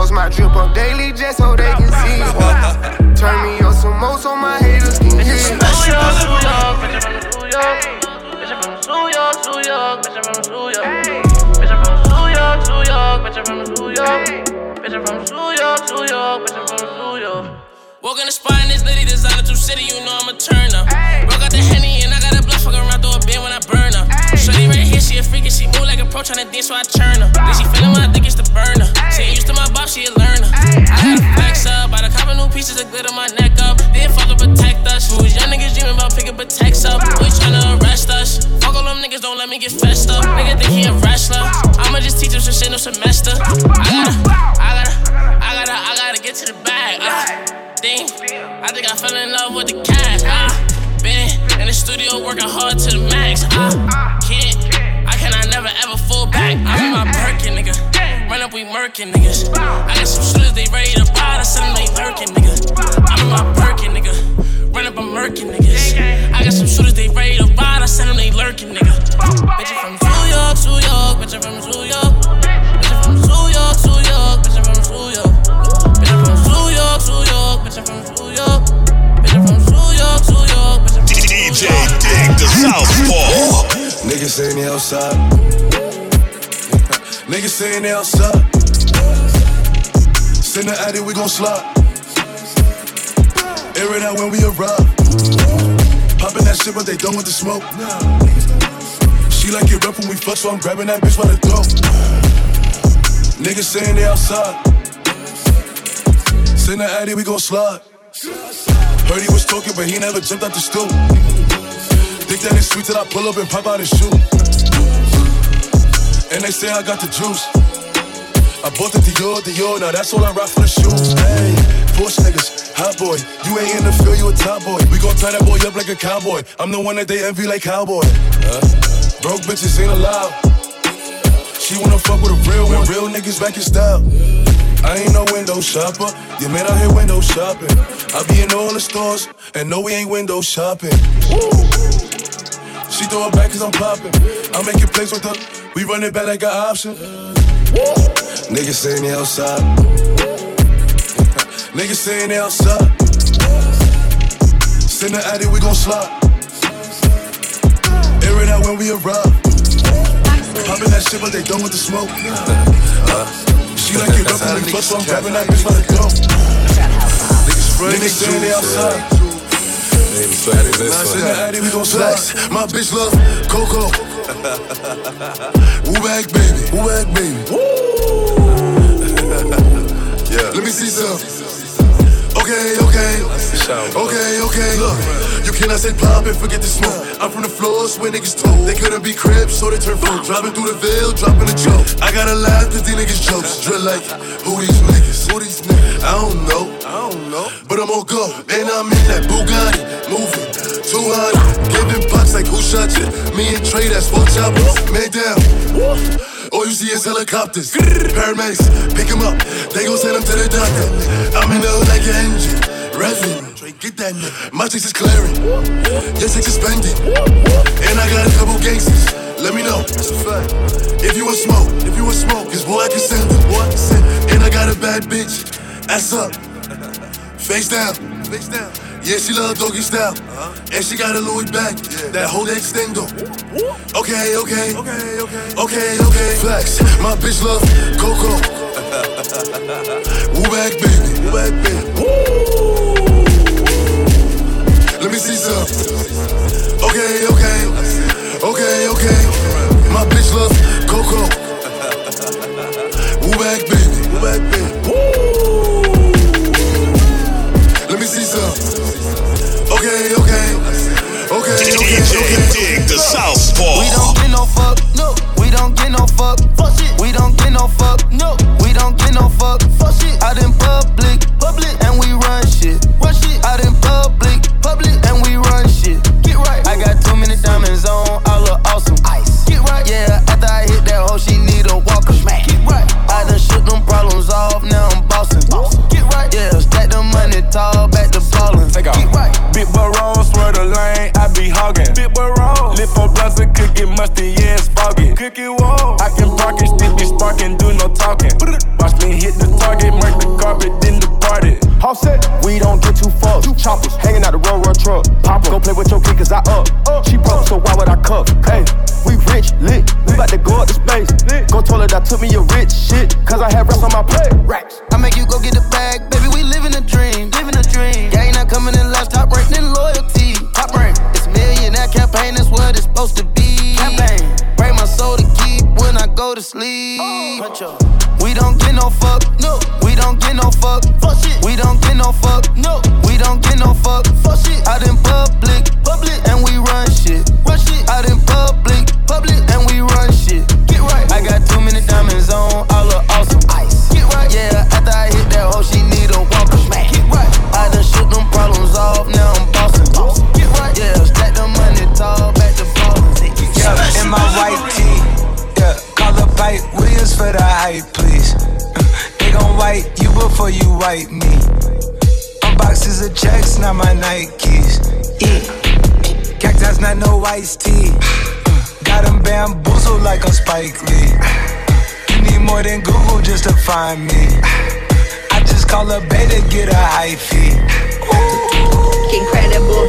[0.00, 2.24] Post my drip up daily just so they can see.
[2.32, 3.12] Whoa.
[3.14, 5.20] Turn me up some more so my haters can hear.
[5.20, 7.76] New York, bitch, I'm from New York.
[8.40, 10.88] Bitch, I'm from New York, New York, bitch, I'm from New York.
[11.52, 14.24] Bitch, I'm from New York, New York, bitch, I'm from New York.
[14.80, 17.44] Bitch, I'm from New York, New York, bitch, I'm from New York.
[18.00, 20.88] Walk in the spot in this litty designer through city, you know I'm a turner.
[21.28, 22.99] Broke out the henny and I got a blunt fuck around
[25.50, 27.30] here, she move like a pro tryna dance, so I turn her.
[27.34, 28.86] Then she feeling when I think it's the burner.
[29.10, 30.46] She ain't used to my box, she a learner.
[30.46, 33.78] I got a flex up, bought a couple new pieces of glitter my neck up.
[33.92, 35.10] Didn't fuck up protect us.
[35.10, 37.02] We young niggas dreaming about picking protects up.
[37.18, 38.46] We tryna arrest us.
[38.62, 40.24] Fuck all them niggas, don't let me get fessed up.
[40.24, 41.42] Nigga think he a wrestler.
[41.82, 43.34] I'ma just teach him some shit no semester.
[43.34, 44.14] I gotta,
[44.56, 44.94] I gotta,
[45.42, 47.00] I gotta, I gotta get to the bag.
[47.02, 47.60] Uh.
[47.80, 48.04] Damn,
[48.62, 50.20] I think I fell in love with the cash.
[50.20, 50.52] Uh,
[51.02, 53.40] been in the studio working hard to the max.
[53.44, 54.49] Can't, I cannot
[55.74, 56.56] never ever fall back.
[56.56, 57.74] I'm in my Birkin, nigga.
[58.30, 59.48] Run up, we murking niggas.
[59.56, 61.38] I got some shooters, they ready to buy.
[61.38, 62.54] I send them, they lurking, nigga.
[63.08, 64.74] I'm in my Birkin, nigga.
[64.74, 66.32] Run up, I'm murking niggas.
[66.32, 67.82] I got some shooters, they ready to ride.
[67.82, 68.92] I send them, they lurking, nigga.
[69.58, 69.98] Bitch, I'm
[84.20, 85.16] Niggas saying they outside.
[87.32, 88.36] Niggas saying they outside.
[90.44, 91.64] Send the addy, we gon' slide.
[93.80, 94.84] Air it out when we arrive.
[96.20, 97.64] Poppin' that shit, but they done with the smoke.
[99.32, 101.72] She like it rough when we fuck, so I'm grabbing that bitch by the throat.
[103.40, 104.52] Niggas saying they outside.
[106.58, 107.80] Send the addy, we gon' slide.
[109.08, 111.29] Heard he was talking, but he never jumped out the stool.
[112.30, 114.06] Think that it's sweet till I pull up and pop out his shoe.
[116.30, 117.42] And they say I got the juice.
[118.62, 121.10] I bought the Dior, Dior, now that's all I rock for the shoes.
[121.18, 121.58] Hey,
[121.98, 123.18] Porsche niggas, hot boy.
[123.50, 124.78] You ain't in the field, you a top boy.
[124.94, 126.46] We gon' tie that boy up like a cowboy.
[126.62, 128.06] I'm the one that they envy like cowboy.
[128.46, 128.62] Uh,
[129.26, 130.30] broke bitches ain't allowed.
[131.58, 132.86] She wanna fuck with a real one.
[132.86, 134.06] Real niggas back in style.
[134.84, 136.08] I ain't no window shopper.
[136.40, 137.70] You man out here window shopping.
[138.14, 140.96] I be in all the stores, and no, we ain't window shopping.
[141.30, 141.50] Woo.
[142.90, 144.12] She throw it back cause I'm popping.
[144.54, 145.34] I'm making plays with her.
[145.74, 146.94] We run it back like an option.
[148.50, 149.60] Niggas saying they outside.
[151.72, 152.90] Niggas saying they outside.
[155.00, 156.10] Send the addy, we gon' slide.
[158.22, 159.32] Air it out when we arrive.
[160.66, 162.10] Poppin' that shit, but they done with the smoke.
[162.10, 162.28] she
[163.48, 163.49] uh,
[164.00, 166.14] like it rough when we fuck, so I'm grabbing that bitch by the throat.
[167.92, 169.00] Niggas saying they outside.
[170.10, 172.50] Send the addy, we gon' slide.
[172.50, 173.12] My bitch love
[173.48, 173.90] Coco.
[175.86, 176.70] Woo back, baby.
[176.72, 177.36] Woo back, baby.
[180.30, 180.50] yeah.
[180.54, 181.49] Let me see some.
[182.50, 183.22] Okay, okay.
[183.94, 184.72] Okay, okay.
[184.82, 184.98] Look,
[185.46, 186.98] you cannot say pop and forget the smoke.
[187.22, 188.66] I'm from the floors where niggas told.
[188.66, 190.26] They couldn't be cribs, so they turn folk.
[190.26, 191.86] Driving through the veil, dropping a joke.
[192.02, 193.62] I gotta laugh cause these niggas jokes.
[193.62, 194.02] Drill like,
[194.42, 195.30] who these niggas?
[195.30, 196.02] Who these niggas?
[196.02, 196.66] I don't know.
[196.82, 197.46] I don't know.
[197.70, 198.34] But I'm on go.
[198.50, 200.50] And I'm in that Bugatti, moving.
[200.90, 203.06] 200, giving bucks like who shot you?
[203.38, 204.74] Me and Trey, that's four choppers.
[204.90, 205.38] Man down.
[206.52, 207.72] All you see is helicopters.
[207.72, 209.38] Paramedics, pick him up.
[209.70, 211.38] They gon' send him to the doctor.
[211.38, 212.58] I'm in the hood like an engine.
[212.98, 213.78] Revving.
[213.78, 214.12] Get that.
[214.52, 215.34] My chase is clearing.
[216.18, 216.92] Your chase suspended.
[217.86, 219.14] And I got a couple gangsters.
[219.40, 219.80] Let me know.
[219.86, 220.52] That's a fact.
[221.00, 223.40] If you want smoke, if you want smoke, cause boy I can send them.
[223.48, 224.04] Boy, I can send.
[224.34, 225.46] And I got a bad bitch.
[225.88, 226.34] Ass up.
[227.38, 227.94] Face down.
[228.26, 228.89] Face down.
[229.02, 230.12] Yeah, she love doggy style.
[230.12, 230.52] Uh-huh.
[230.72, 231.74] And she got a Louis back.
[232.12, 233.08] That whole extendo.
[233.96, 234.76] Okay, okay.
[234.76, 235.54] Okay, okay.
[235.56, 236.34] Okay, okay.
[236.36, 236.80] Flex.
[237.00, 237.62] My bitch love
[237.96, 238.28] Coco.
[240.36, 241.16] Woo back, baby.
[241.24, 241.80] Woo back, baby.
[245.00, 245.64] Let me see some.
[246.84, 247.58] Okay, okay.
[248.44, 249.20] Okay, okay.
[249.90, 250.52] My bitch love
[250.86, 251.24] Coco.
[253.24, 254.08] Woo back, baby.
[254.12, 254.69] Woo back, baby.
[258.10, 258.42] See some.
[259.70, 260.46] Okay, okay.
[261.30, 263.99] Okay, okay, DJ Dig Da Southpaw.
[373.30, 374.26] Just to find me.
[375.30, 377.54] I just call a beta, get a high fee.
[379.16, 379.86] Incredible,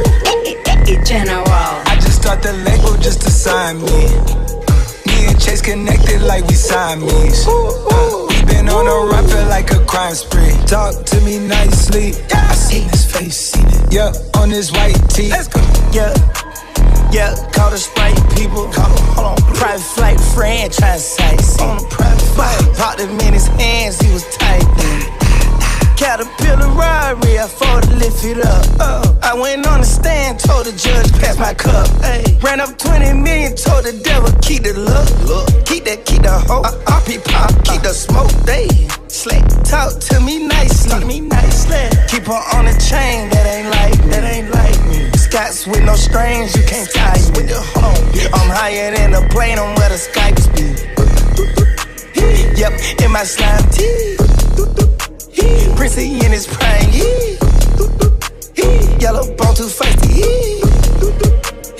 [1.04, 1.42] general.
[1.90, 4.02] I just start the label just to sign me.
[5.06, 7.44] Me and Chase connected like we Siamese.
[7.48, 10.54] Uh, we been on a run, feel like a crime spree.
[10.68, 12.12] Talk to me nicely.
[12.32, 13.92] I seen his face, seen it.
[13.92, 15.30] Yeah, on his white tee.
[15.30, 15.58] Let's go.
[15.92, 16.14] Yeah.
[17.12, 18.72] Yeah, call the Sprite people.
[18.72, 19.54] Call them, hold on.
[19.54, 21.60] Private flight franchise sites.
[21.60, 22.76] On a private flight.
[22.78, 24.64] Popped him in his hands, he was tight.
[26.00, 28.64] Caterpillar robbery, I fought to lift it up.
[28.80, 31.86] Oh, I went on the stand, told the judge, pass my cup.
[32.00, 35.08] Hey, ran up 20 million, told the devil, keep the look.
[35.28, 35.66] look.
[35.66, 36.64] Keep that, keep the hope.
[36.64, 38.32] Uh, be pop, keep the smoke.
[38.48, 38.66] They
[39.08, 39.44] slick.
[39.68, 40.90] Talk to me nicely.
[40.90, 41.92] Talk to me nicely.
[42.08, 45.01] Keep her on the chain, that ain't like, that ain't like me.
[45.32, 47.24] Scots with no strings, you can't tie me.
[47.32, 47.96] With the home.
[48.36, 50.76] I'm higher than a plane, I'm where the Skypes be.
[52.60, 54.18] Yep, in my slime tee.
[55.74, 57.40] Princey in his prime, yeah.
[59.00, 60.20] Yellow bone too feisty,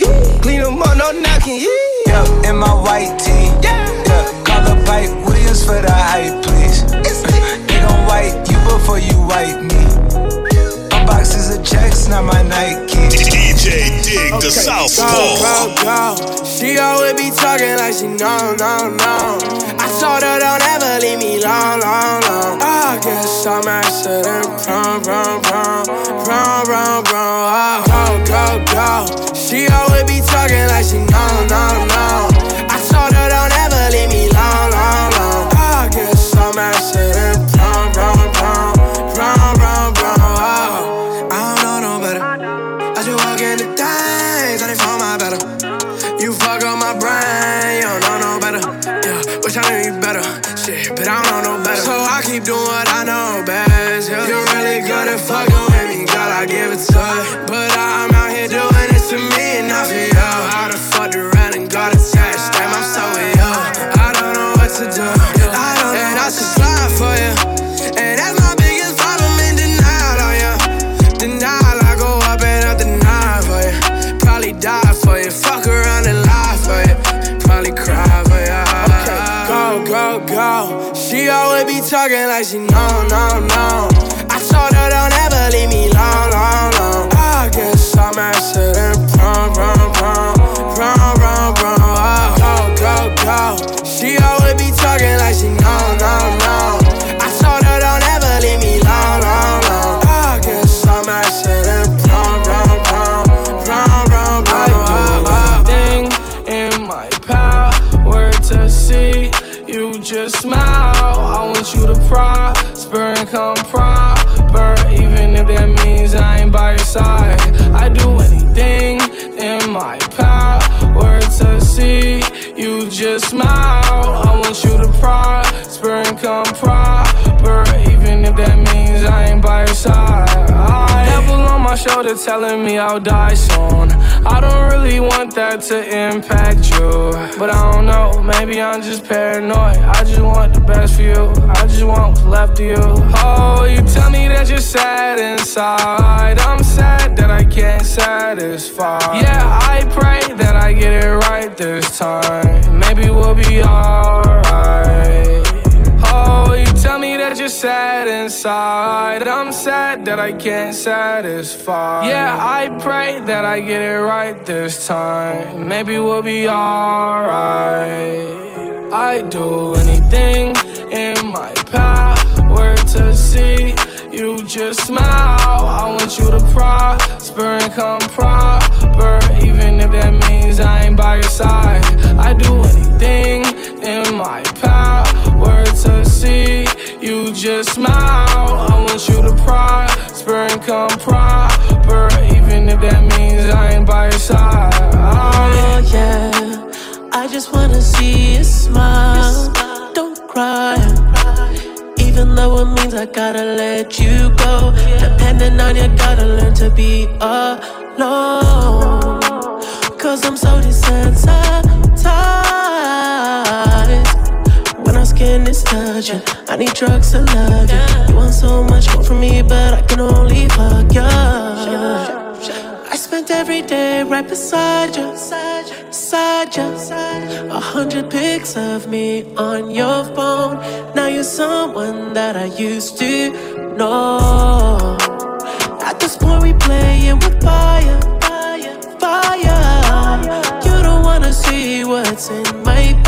[0.01, 0.41] yeah.
[0.41, 1.69] Clean them up, no knocking, yeah.
[2.07, 3.53] Yeah, in my white tee.
[3.61, 3.85] Yeah,
[4.49, 6.87] call the Pipe Williams for the hype, please.
[7.69, 9.85] They gon' wipe you before you wipe me.
[10.89, 12.92] Unboxes of checks, not my Nike.
[13.63, 15.39] DJ Dig Da Southpaw.
[15.39, 16.45] Go, go, go.
[16.45, 19.39] She always be talking like she know, no, no.
[19.79, 22.59] I told her don't ever leave me long, long, long.
[22.61, 25.85] I guess I'm acid and prom, prom, prom,
[26.25, 27.85] prom, prom, prom.
[27.87, 29.33] Oh, go, go, go.
[29.33, 32.32] She always be talking like she know, no, no.
[52.45, 52.92] Doing what
[123.13, 123.45] just smile.
[123.45, 129.67] I want you to prosper and come proper, even if that means I ain't by
[129.67, 130.22] your side.
[131.83, 133.91] Shoulder telling me I'll die soon.
[134.25, 138.23] I don't really want that to impact you, but I don't know.
[138.23, 139.79] Maybe I'm just paranoid.
[139.79, 141.33] I just want the best for you.
[141.49, 142.77] I just want what's left of you.
[142.79, 146.39] Oh, you tell me that you're sad inside.
[146.39, 148.99] I'm sad that I can't satisfy.
[149.21, 152.79] Yeah, I pray that I get it right this time.
[152.79, 155.52] Maybe we'll be alright.
[156.83, 159.29] Tell me that you're sad inside.
[159.29, 162.09] I'm sad that I can't satisfy.
[162.09, 165.69] Yeah, I pray that I get it right this time.
[165.69, 168.19] Maybe we'll be alright.
[168.93, 170.57] I do anything
[170.91, 173.75] in my power to see
[174.13, 175.67] you just smile.
[175.83, 181.15] I want you to prosper and come proper, even if that means I ain't by
[181.15, 181.85] your side.
[182.19, 183.45] I do anything
[183.83, 186.62] in my power to see
[187.03, 187.89] you just smile.
[187.91, 194.05] I want you to prosper and come proper, even if that means I ain't by
[194.05, 194.73] your side.
[194.95, 199.53] Oh yeah, I just wanna see you smile.
[199.95, 200.77] Don't cry.
[201.99, 204.73] Even though it means I gotta let you go.
[205.01, 209.21] Depending on you, gotta learn to be alone.
[209.99, 212.52] Cause I'm so desensitized.
[215.03, 218.07] Our skin is touching, I need drugs to love you.
[218.09, 221.03] You want so much more from me, but I can only fuck you.
[221.03, 226.63] I spent every day right beside you, beside you.
[227.51, 230.61] A hundred pics of me on your phone.
[230.95, 233.33] Now you're someone that I used to
[233.77, 234.97] know.
[235.83, 238.01] At this point, we playing with fire,
[239.01, 240.23] fire.
[240.65, 243.02] You don't wanna see what's in my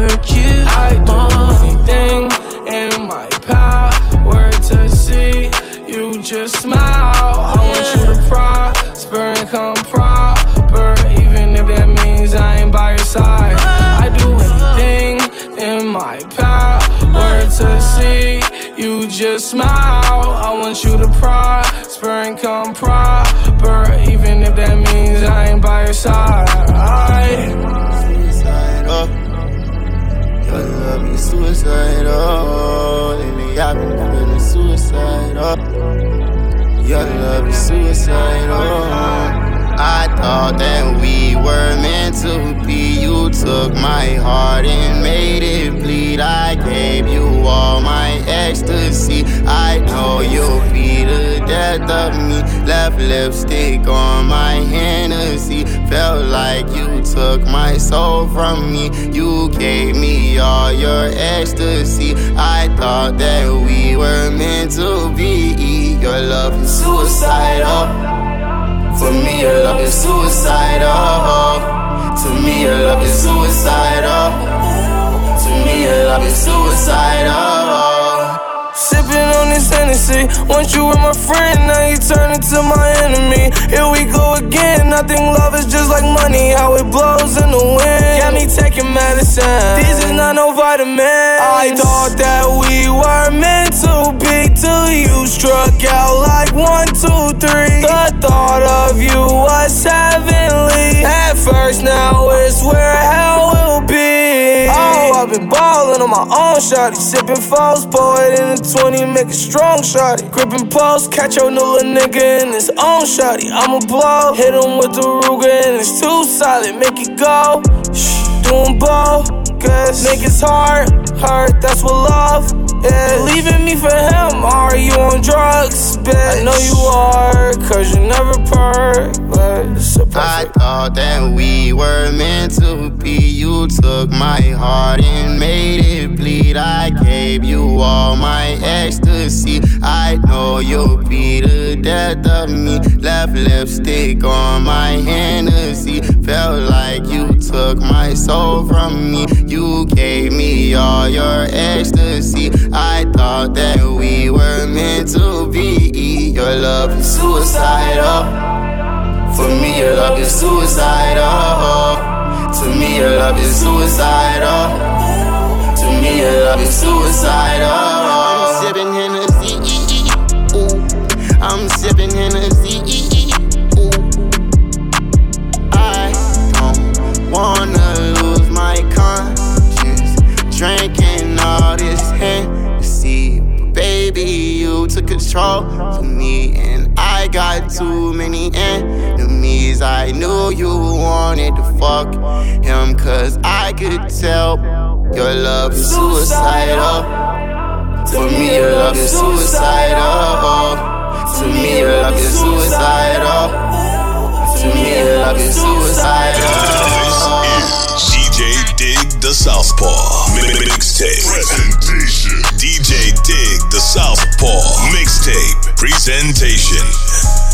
[0.00, 2.28] you do
[2.66, 5.50] in my power to see
[5.86, 6.74] you just smile.
[6.80, 12.90] I want you to prosper and come proper, even if that means I ain't by
[12.92, 13.56] your side.
[13.58, 14.30] I do
[15.62, 18.42] in my power to see
[18.76, 20.30] you just smile.
[20.48, 25.33] I want you to prosper and come proper, even if that means I
[36.84, 39.54] Your love is suicide, oh.
[39.76, 43.00] I thought that we were meant to be.
[43.00, 46.20] You took my heart and made it bleed.
[46.20, 49.24] I gave you all my ecstasy.
[49.46, 52.42] I know you'll be the death of me.
[52.66, 55.64] Left lipstick on my Hennessy.
[55.88, 58.90] Felt like you took my soul from me.
[59.10, 62.14] You gave me all your ecstasy.
[62.36, 65.53] I thought that we were meant to be.
[66.04, 67.86] Your love is suicidal.
[68.98, 71.64] To me, your love is suicidal.
[72.20, 74.28] To me, your love is suicidal.
[75.42, 77.64] To me, your love is suicidal.
[79.14, 80.26] Sipping on this Hennessy.
[80.48, 83.54] Once you were my friend, now you turn into my enemy.
[83.70, 84.92] Here we go again.
[84.92, 88.18] I think love is just like money, how it blows in the wind.
[88.18, 89.46] Got me taking medicine.
[89.78, 90.98] This is not no vitamin.
[90.98, 97.38] I thought that we were meant to be till you struck out like one, two,
[97.38, 97.86] three.
[97.86, 101.06] The thought of you was heavenly.
[101.06, 104.66] At first, now it's where hell will be.
[104.74, 106.96] Oh, I've been ballin' on my own shotty.
[106.96, 110.30] Sipping false, pour it in a 20, make it strong shotty.
[110.30, 113.50] Gripping post, catch your new little nigga in his own shotty.
[113.50, 116.76] I'ma blow, hit him with the Ruger and it's too solid.
[116.76, 120.06] Make it go, shh, doing bogus.
[120.06, 122.44] Niggas heart, hurt, that's what love
[122.84, 123.34] is.
[123.34, 126.14] Leaving me for him, are you on drugs, bitch?
[126.14, 128.34] I know you are, cause you never
[130.14, 133.16] a I thought that we were meant to be.
[133.16, 136.56] You took my heart and made it bleed.
[136.56, 138.53] I gave you all my.
[140.22, 142.78] Know oh, you'll be the death of me.
[142.98, 146.00] Left lipstick on my Hennessy.
[146.02, 149.26] Felt like you took my soul from me.
[149.46, 152.50] You gave me all your ecstasy.
[152.72, 156.30] I thought that we were meant to be.
[156.30, 158.24] Your love is suicidal.
[159.34, 161.96] For me, your love is suicidal.
[162.54, 164.78] To me, your love is suicidal.
[165.76, 168.62] To me, your love is suicidal.
[168.62, 169.33] Sipping Hennessy.
[184.14, 186.54] Baby, you took control of me.
[186.56, 189.82] And I got too many enemies.
[189.82, 192.14] I knew you wanted to fuck
[192.64, 192.96] him.
[192.96, 194.58] Cause I could tell
[195.14, 197.02] your love is suicidal.
[198.12, 200.76] To me, your love is suicidal.
[201.38, 203.50] To me, your love is suicidal.
[204.58, 206.54] To me, your love is suicidal.
[209.24, 210.36] The Southpaw.
[210.36, 211.24] Mixtape.
[211.24, 212.42] Presentation.
[212.60, 214.60] DJ Dig Da Southpaw.
[214.92, 215.76] Mixtape.
[215.78, 217.53] Presentation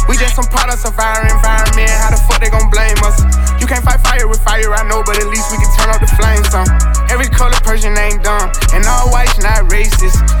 [0.09, 1.91] We just some products of our environment.
[2.01, 3.21] How the fuck they gon' blame us?
[3.61, 6.01] You can't fight fire with fire, I know, but at least we can turn off
[6.01, 6.67] the flames some.
[7.13, 10.40] Every color person ain't dumb, and all white's not racist.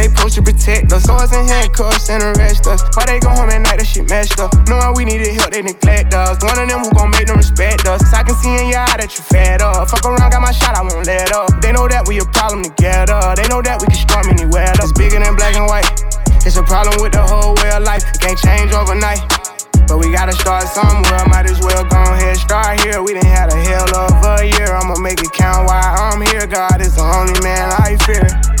[0.01, 1.03] they supposed to protect us.
[1.05, 2.81] Swords and handcuffs and arrest us.
[2.97, 4.49] Why they go home at night, that shit messed up.
[4.65, 6.41] Knowing we needed help, they neglect us.
[6.41, 8.01] One of them who gon' make them respect us.
[8.13, 9.89] I can see in your eye that you fed up.
[9.89, 11.61] Fuck around, got my shot, I won't let up.
[11.61, 13.37] They know that we a problem together.
[13.37, 14.73] They know that we can storm anywhere.
[14.73, 15.85] That's bigger than black and white.
[16.41, 18.01] It's a problem with the whole way of life.
[18.01, 19.21] It can't change overnight.
[19.85, 21.21] But we gotta start somewhere.
[21.29, 23.03] Might as well go ahead, start here.
[23.03, 24.73] We done had a hell of a year.
[24.73, 26.47] I'ma make it count while I'm here.
[26.47, 28.60] God is the only man I fear.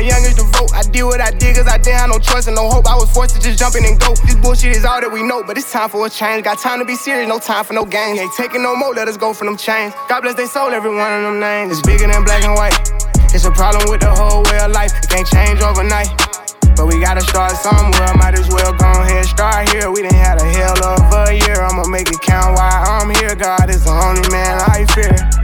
[0.00, 0.72] youngest to vote.
[0.72, 2.86] I did what I did, cause I didn't have no choice and no hope.
[2.86, 4.14] I was forced to just jump in and go.
[4.26, 6.44] This bullshit is all that we know, but it's time for a change.
[6.44, 8.18] Got time to be serious, no time for no games.
[8.18, 9.92] Ain't taking no more, let us go for them chains.
[10.08, 11.72] God bless they soul, every one of them names.
[11.72, 12.76] It's bigger than black and white.
[13.34, 14.92] It's a problem with the whole way of life.
[14.94, 16.08] It can't change overnight.
[16.76, 18.14] But we gotta start somewhere.
[18.16, 19.90] Might as well go ahead, start here.
[19.90, 21.62] We done had a hell of a year.
[21.62, 23.34] I'ma make it count while I'm here.
[23.34, 25.43] God is the only man I fear.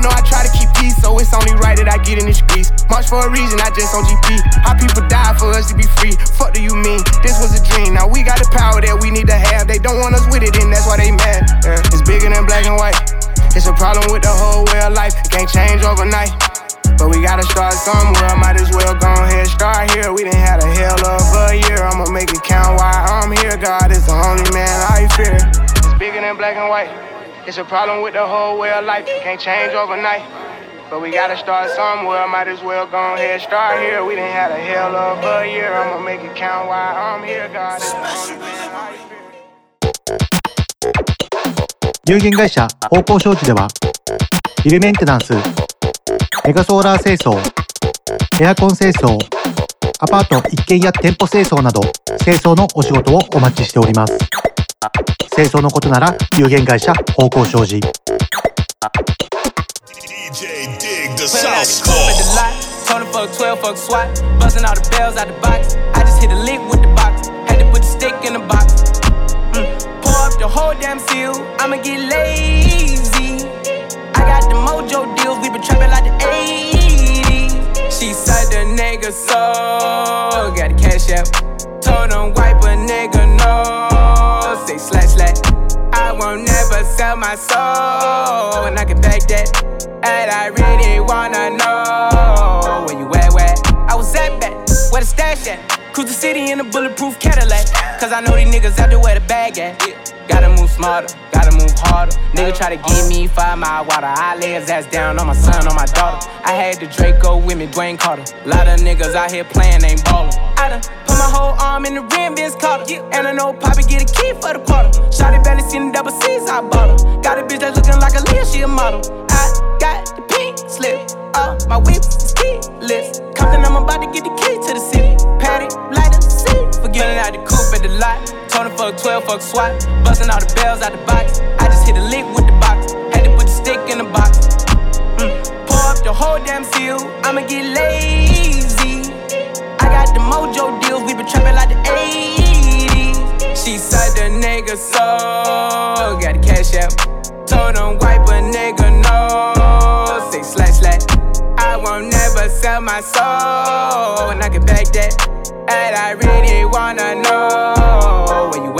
[0.00, 2.34] know I try to keep peace, so it's only right that I get in the
[2.50, 2.72] grease.
[2.88, 4.40] March for a reason, I just on GP.
[4.64, 6.16] How people die for us to be free.
[6.36, 7.00] Fuck do you mean?
[7.22, 7.94] This was a dream.
[7.94, 9.68] Now we got the power that we need to have.
[9.68, 11.64] They don't want us with it, and that's why they mad.
[11.64, 11.92] Yeah.
[11.92, 12.98] It's bigger than black and white.
[13.52, 15.14] It's a problem with the whole way of life.
[15.20, 16.32] It can't change overnight.
[16.96, 18.36] But we gotta start somewhere.
[18.36, 20.12] Might as well go ahead, start here.
[20.12, 21.80] We done had a hell of a year.
[21.82, 23.56] I'ma make it count while I'm here.
[23.56, 25.40] God is the only man I fear.
[25.80, 27.19] It's bigger than black and white.
[27.46, 29.04] It's a problem with the whole way of life.
[29.08, 30.22] It can't change overnight.
[30.90, 32.26] But we gotta start somewhere.
[32.28, 34.04] Might as well go ahead, start here.
[34.04, 35.72] We didn't have a hell of a year.
[35.72, 37.48] I'ma make it count while I'm here.
[37.48, 39.20] God is the.
[42.06, 43.68] 有限会社方向商事では
[44.64, 45.32] ビルメンテナンス
[46.44, 47.38] メガソーラー清掃
[48.42, 49.16] エアコン清掃
[50.00, 51.80] アパート一軒や店舗清掃など
[52.24, 54.18] 清掃のお仕事をお待ちしております
[55.34, 57.80] 清掃のことなら有限会社方向商事
[60.30, 61.84] DJ Dig the Pulling out the Southpaw.
[61.84, 62.52] coupe at the lot.
[62.86, 64.08] Told him fuck 12, fuck SWAT.
[64.40, 65.76] Busting all the bells out the box.
[65.94, 67.28] I just hit a lick with the box.
[67.48, 68.74] Had to put the stick in the box.
[69.52, 69.66] Mm.
[70.02, 71.34] Pour up the whole damn seal.
[71.58, 73.19] I'ma get lazy.
[87.30, 88.66] My soul.
[88.66, 89.46] And I can back that.
[90.02, 93.54] And I really wanna know where you at, where
[93.88, 94.52] I was at back,
[94.90, 95.60] where the stash at.
[95.92, 97.66] Cruise the city in a bulletproof Cadillac.
[98.00, 99.78] Cause I know these niggas out there where the bag at.
[100.26, 102.16] Gotta move smarter, gotta move harder.
[102.34, 104.10] Nigga try to give me five mile water.
[104.10, 106.28] I lay his ass down on my son, on my daughter.
[106.44, 108.24] I had the Draco with me, Dwayne Carter.
[108.44, 110.34] Lot of niggas out here playing, ain't ballin'.
[110.58, 113.04] I done my whole arm in the rim, Vince Carter.
[113.12, 114.88] And I know Poppy get a key for the quarter.
[115.12, 117.20] Shotty belly seen the double C's, I bought her.
[117.20, 119.04] Got a bitch that's looking like a Leah, she a model.
[119.28, 119.44] I
[119.78, 120.96] got the pink slip.
[121.36, 123.20] Uh, my whip is keyless.
[123.36, 125.12] Compton, I'm about to get the key to the city.
[125.44, 126.80] Patty, light up the seat.
[126.80, 128.16] Forgetting out the coupe at the lot.
[128.60, 129.72] Him fuck 12, fuck SWAT.
[130.04, 131.40] Busting all the bells out the box.
[131.60, 132.92] I just hit a lick with the box.
[133.12, 134.36] Had to put the stick in the box.
[135.16, 135.32] Mm.
[135.66, 136.98] Pour up the whole damn seal.
[137.24, 139.12] I'ma get lazy.
[139.80, 140.89] I got the mojo deals.
[143.62, 144.98] She said the nigga so.
[146.18, 146.96] Got the cash out.
[147.46, 150.30] Told him wipe a nigga no.
[150.30, 151.02] Say slash slash.
[151.58, 154.30] I won't never sell my soul.
[154.30, 155.14] And I can back that.
[155.68, 158.79] And I really wanna know where you at?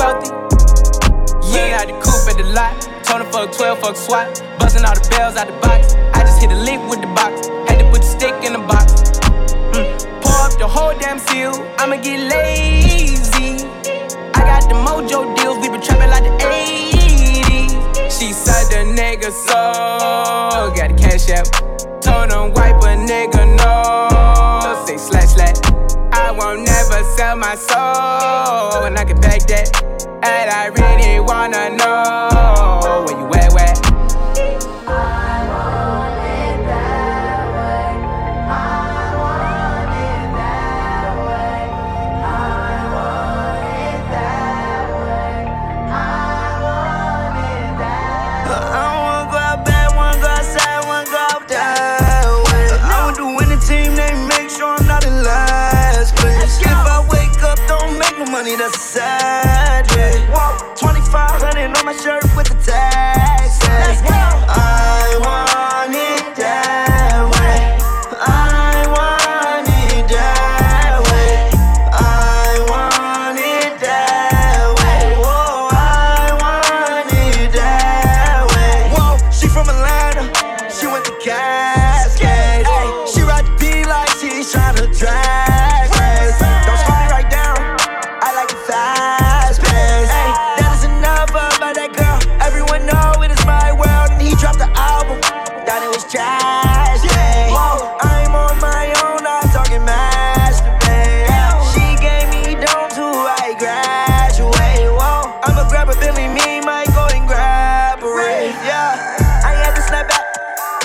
[0.00, 0.32] wealthy.
[1.52, 2.72] Yeah, had the coupe at the lot.
[3.04, 4.40] Him fuck 12, fuck SWAT.
[4.58, 5.94] Busting all the bells out the box.
[6.14, 7.48] I just hit a lick with the box.
[7.68, 8.86] Had to put the stick in the box.
[9.76, 10.22] Mm.
[10.22, 11.52] Pour up the whole damn seal.
[11.78, 13.66] I'ma get lazy.
[14.32, 15.58] I got the mojo deals.
[15.60, 17.70] We been trapping like the 80s.
[18.16, 20.72] She said the nigga so.
[20.76, 21.46] Got the cash out.
[22.00, 24.86] Told him wipe a nigga no.
[24.86, 25.69] Say slash slash.
[26.30, 28.84] I won't never sell my soul.
[28.84, 29.82] And I can back that.
[30.22, 33.39] And I really wanna know where you at,
[58.70, 60.26] no money, that's a sad day.
[60.76, 63.58] 2500 on my shirt with the tags.
[64.48, 65.49] I want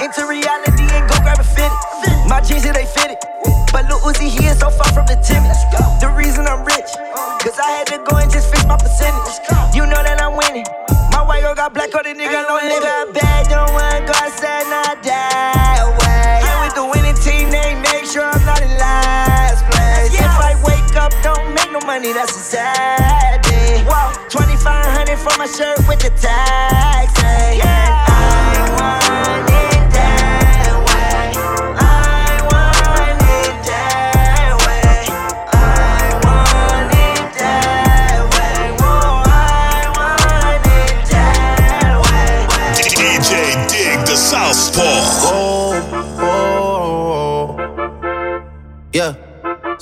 [0.05, 1.73] into reality and go grab a fitted.
[2.29, 3.17] My jeans, yeah, they fitted.
[3.73, 5.57] But Lil Uzi, he is so far from the timid.
[5.97, 6.93] The reason I'm rich,
[7.41, 9.41] cause I had to go and just fix my percentage.
[9.73, 10.69] You know that I'm winning.
[11.09, 13.17] My white girl got black on the nigga, no nigga.
[13.17, 16.37] Bad, don't wanna go outside, not that way.
[16.45, 20.13] I'm with the winning team, they make sure I'm not in last place.
[20.13, 23.81] If I wake up, don't make no money, that's a sad day.
[24.29, 27.17] 2500 for my shirt with the tags.
[27.57, 28.05] Yeah.
[28.05, 29.54] I want it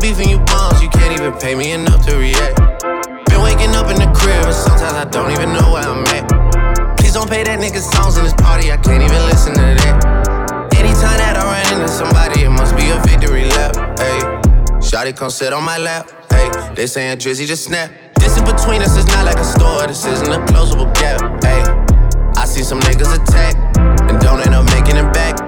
[0.00, 2.56] Beefing you bums, you can't even pay me enough to react.
[3.26, 6.96] Been waking up in the crib, and sometimes I don't even know where I'm at.
[6.98, 10.70] Please don't pay that nigga songs in this party, I can't even listen to that.
[10.78, 13.74] Anytime that I run into somebody, it must be a victory lap.
[13.98, 14.22] Hey,
[14.78, 16.08] Shotty come sit on my lap.
[16.30, 17.90] Hey, they saying Drizzy just snap.
[18.20, 21.18] This in between us is not like a store, this isn't a closable gap.
[21.42, 21.60] Hey,
[22.40, 23.56] I see some niggas attack
[24.08, 25.47] and don't end up making it back.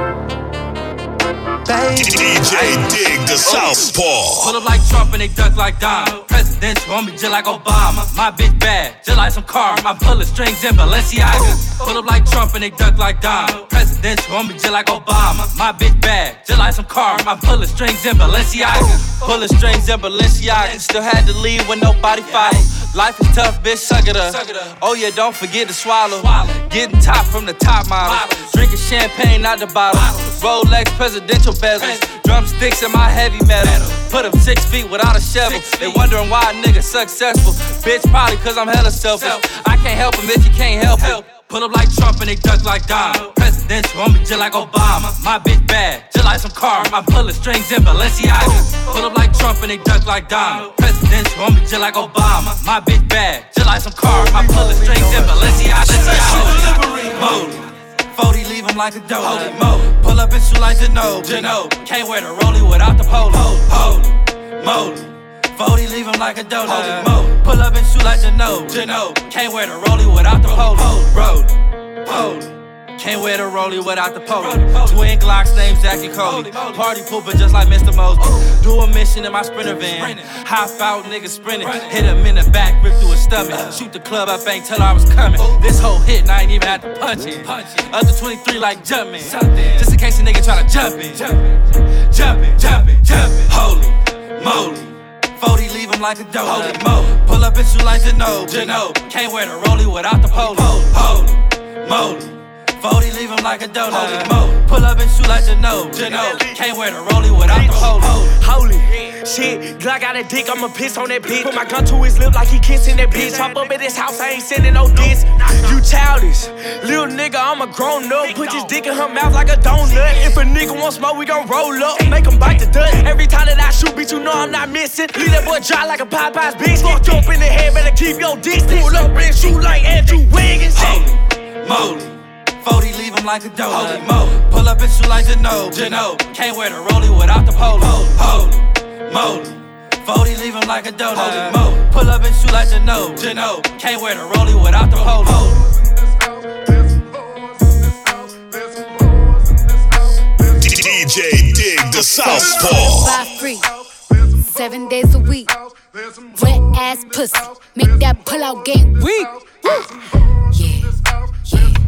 [1.71, 2.03] Baby.
[2.19, 3.71] DJ Dig Da oh.
[3.71, 4.43] Southpaw.
[4.43, 6.25] Pull up like Trump and they duck like Don.
[6.27, 8.03] Presidential on me just like Obama.
[8.17, 9.77] My bitch bad, just like some car.
[9.81, 11.79] My pulling strings in Balenciaga.
[11.79, 13.67] Pull up like Trump and they duck like Don.
[13.69, 15.47] Presidential on me just like Obama.
[15.57, 17.17] My bitch bad, just like some car.
[17.23, 19.21] My pulling strings in Balenciaga.
[19.21, 20.77] Pulling strings in Balenciaga.
[20.77, 22.67] Still had to leave when nobody followed.
[22.93, 24.35] Life is tough, bitch, suck it up.
[24.81, 26.21] Oh yeah, don't forget to swallow.
[26.69, 28.37] Getting top from the top model.
[28.51, 30.30] Drinking champagne out the bottle.
[30.41, 32.01] Rolex presidential bezels.
[32.23, 33.71] Drumsticks in my heavy metal.
[34.09, 35.61] Put them six feet without a shovel.
[35.79, 37.53] They wondering why a nigga successful.
[37.85, 39.29] Bitch, probably cause I'm hella selfish.
[39.65, 41.21] I can't help him if you can't help him.
[41.47, 43.33] Pull up like Trump and they duck like Don.
[43.35, 45.13] Presidential me just like Obama.
[45.23, 46.83] My bitch bad, just like some car.
[46.91, 48.93] My pulling strings in Balenciaga.
[48.93, 50.71] Pull up like Trump and they duck like Don.
[50.77, 52.57] Presidential me just like Obama.
[52.65, 54.25] My bitch bad, just like some car.
[54.31, 55.91] My pulling strings in Balenciaga.
[57.21, 57.70] Mode.
[58.15, 59.23] 40 leave him like a dope.
[59.23, 60.01] Holy mo.
[60.01, 61.21] Pull up and shoot like Geno.
[61.21, 61.67] Geno.
[61.85, 63.57] Can't wear the rollie without the polo.
[63.69, 64.03] Hold.
[64.65, 64.99] Mode.
[65.57, 66.67] 40 leave him like a dope.
[66.67, 67.43] Holy mo.
[67.43, 68.67] Pull up and shoot like Geno.
[68.67, 69.13] Geno.
[69.29, 70.89] Can't wear the rollie without the polo.
[71.15, 72.07] Road.
[72.07, 72.60] Hold.
[73.01, 74.51] Can't wear the rollie without the polo.
[74.85, 76.51] Twin Glocks named Jackie Coley.
[76.51, 77.95] Party pooper just like Mr.
[77.95, 78.61] Moses.
[78.61, 80.19] Do a mission in my sprinter van.
[80.19, 81.67] High out niggas sprinting.
[81.67, 83.73] Hit him in the back, rip through his stomach.
[83.73, 85.41] Shoot the club up, ain't tell her I was coming.
[85.63, 87.43] This whole hit, and I ain't even had to punch it.
[87.91, 89.19] Under 23 like jumping.
[89.19, 91.17] Just in case a nigga try to jump in.
[91.17, 93.47] Jumping, jumping, jumping.
[93.49, 93.89] Holy
[94.45, 94.77] moly.
[95.39, 96.45] 40 leave him like a dope.
[96.45, 97.25] Holy mo.
[97.25, 98.45] Pull up and shoot like Geno.
[98.45, 98.91] Geno.
[99.09, 100.55] Can't wear the rollie without the polo.
[100.93, 102.40] Holy moly.
[102.81, 103.93] 40 leave him like a donut.
[103.93, 104.67] Holy mo.
[104.67, 105.91] Pull up and shoot like Geno.
[105.91, 106.37] Geno.
[106.57, 108.25] Can't wear the rollie without the polo.
[108.41, 108.81] Holy
[109.25, 111.43] shit, Glock got a dick, I'ma piss on that bitch.
[111.43, 113.37] Put my gun to his lip like he kissing that bitch.
[113.37, 115.23] Hop up at his house, I ain't sending no diss.
[115.69, 116.49] You childish,
[116.83, 118.33] little nigga, I'm a grown up.
[118.35, 120.25] Put his dick in her mouth like a donut.
[120.25, 122.01] If a nigga want smoke, we gon' roll up.
[122.09, 122.93] Make him bite the dust.
[123.05, 125.07] Every time that I shoot, bitch, you know I'm not missing.
[125.15, 126.81] Leave that boy dry like a Popeye's bitch.
[126.81, 128.81] Fucked up in the head, better keep your distance.
[128.81, 130.75] Pull up and shoot like Andrew Wiggins.
[130.77, 132.10] Holy moly.
[132.63, 133.73] 40 leave him like a dope.
[133.73, 134.49] Holy mo.
[134.51, 135.71] Pull up and shoot like Geno.
[135.71, 136.15] Geno.
[136.33, 138.05] Can't wear the rollie without the polo.
[138.17, 138.57] Holy
[139.13, 139.45] moly.
[140.05, 141.17] 40 leave him like a donut.
[141.17, 141.91] Holy mo.
[141.91, 143.15] Pull up and shoot like Geno.
[143.15, 143.61] Geno.
[143.79, 145.71] Can't wear the rollie without the polo.
[150.61, 153.05] DJ Dig Da Southpaw.
[153.05, 153.59] Five free,
[154.43, 155.49] seven days a week.
[156.41, 157.37] Wet ass pussy,
[157.75, 159.27] make that pull out game weak.
[159.63, 159.83] Yeah,
[160.53, 160.91] yeah,
[161.43, 161.80] yeah,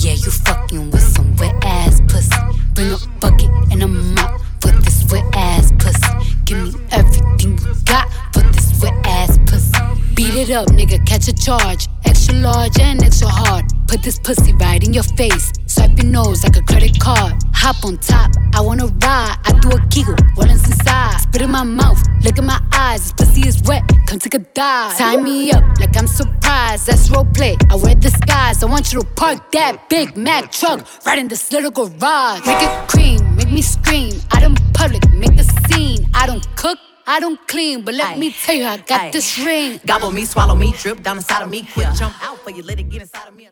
[0.00, 0.14] yeah.
[0.14, 2.30] You fucking with some wet ass pussy.
[2.74, 6.36] Bring a bucket and a mop for this wet ass pussy.
[6.44, 9.76] Give me everything you got for this wet ass pussy.
[10.14, 11.88] Beat it up, nigga, catch a charge.
[12.04, 13.64] Extra large and extra hard.
[13.86, 15.52] Put this pussy right in your face.
[15.70, 17.34] Swipe your nose like a credit card.
[17.54, 19.36] Hop on top, I wanna ride.
[19.44, 21.18] I do a giggle, what is inside?
[21.20, 23.12] Spit in my mouth, look in my eyes.
[23.12, 24.98] This pussy is wet, come take a dive.
[24.98, 26.88] Tie me up like I'm surprised.
[26.88, 27.56] That's role play.
[27.70, 28.64] I wear disguise.
[28.64, 32.44] I want you to park that Big Mac truck right in this little garage.
[32.46, 34.14] Make it cream, make me scream.
[34.32, 36.04] Out in public, make the scene.
[36.14, 36.78] I don't cook.
[37.06, 38.18] I don't clean, but let Aye.
[38.18, 39.10] me tell you, I got Aye.
[39.12, 39.80] this ring.
[39.86, 41.62] Gobble me, swallow me, drip down inside of me.
[41.72, 43.48] Quick jump out for you, let it get inside of me.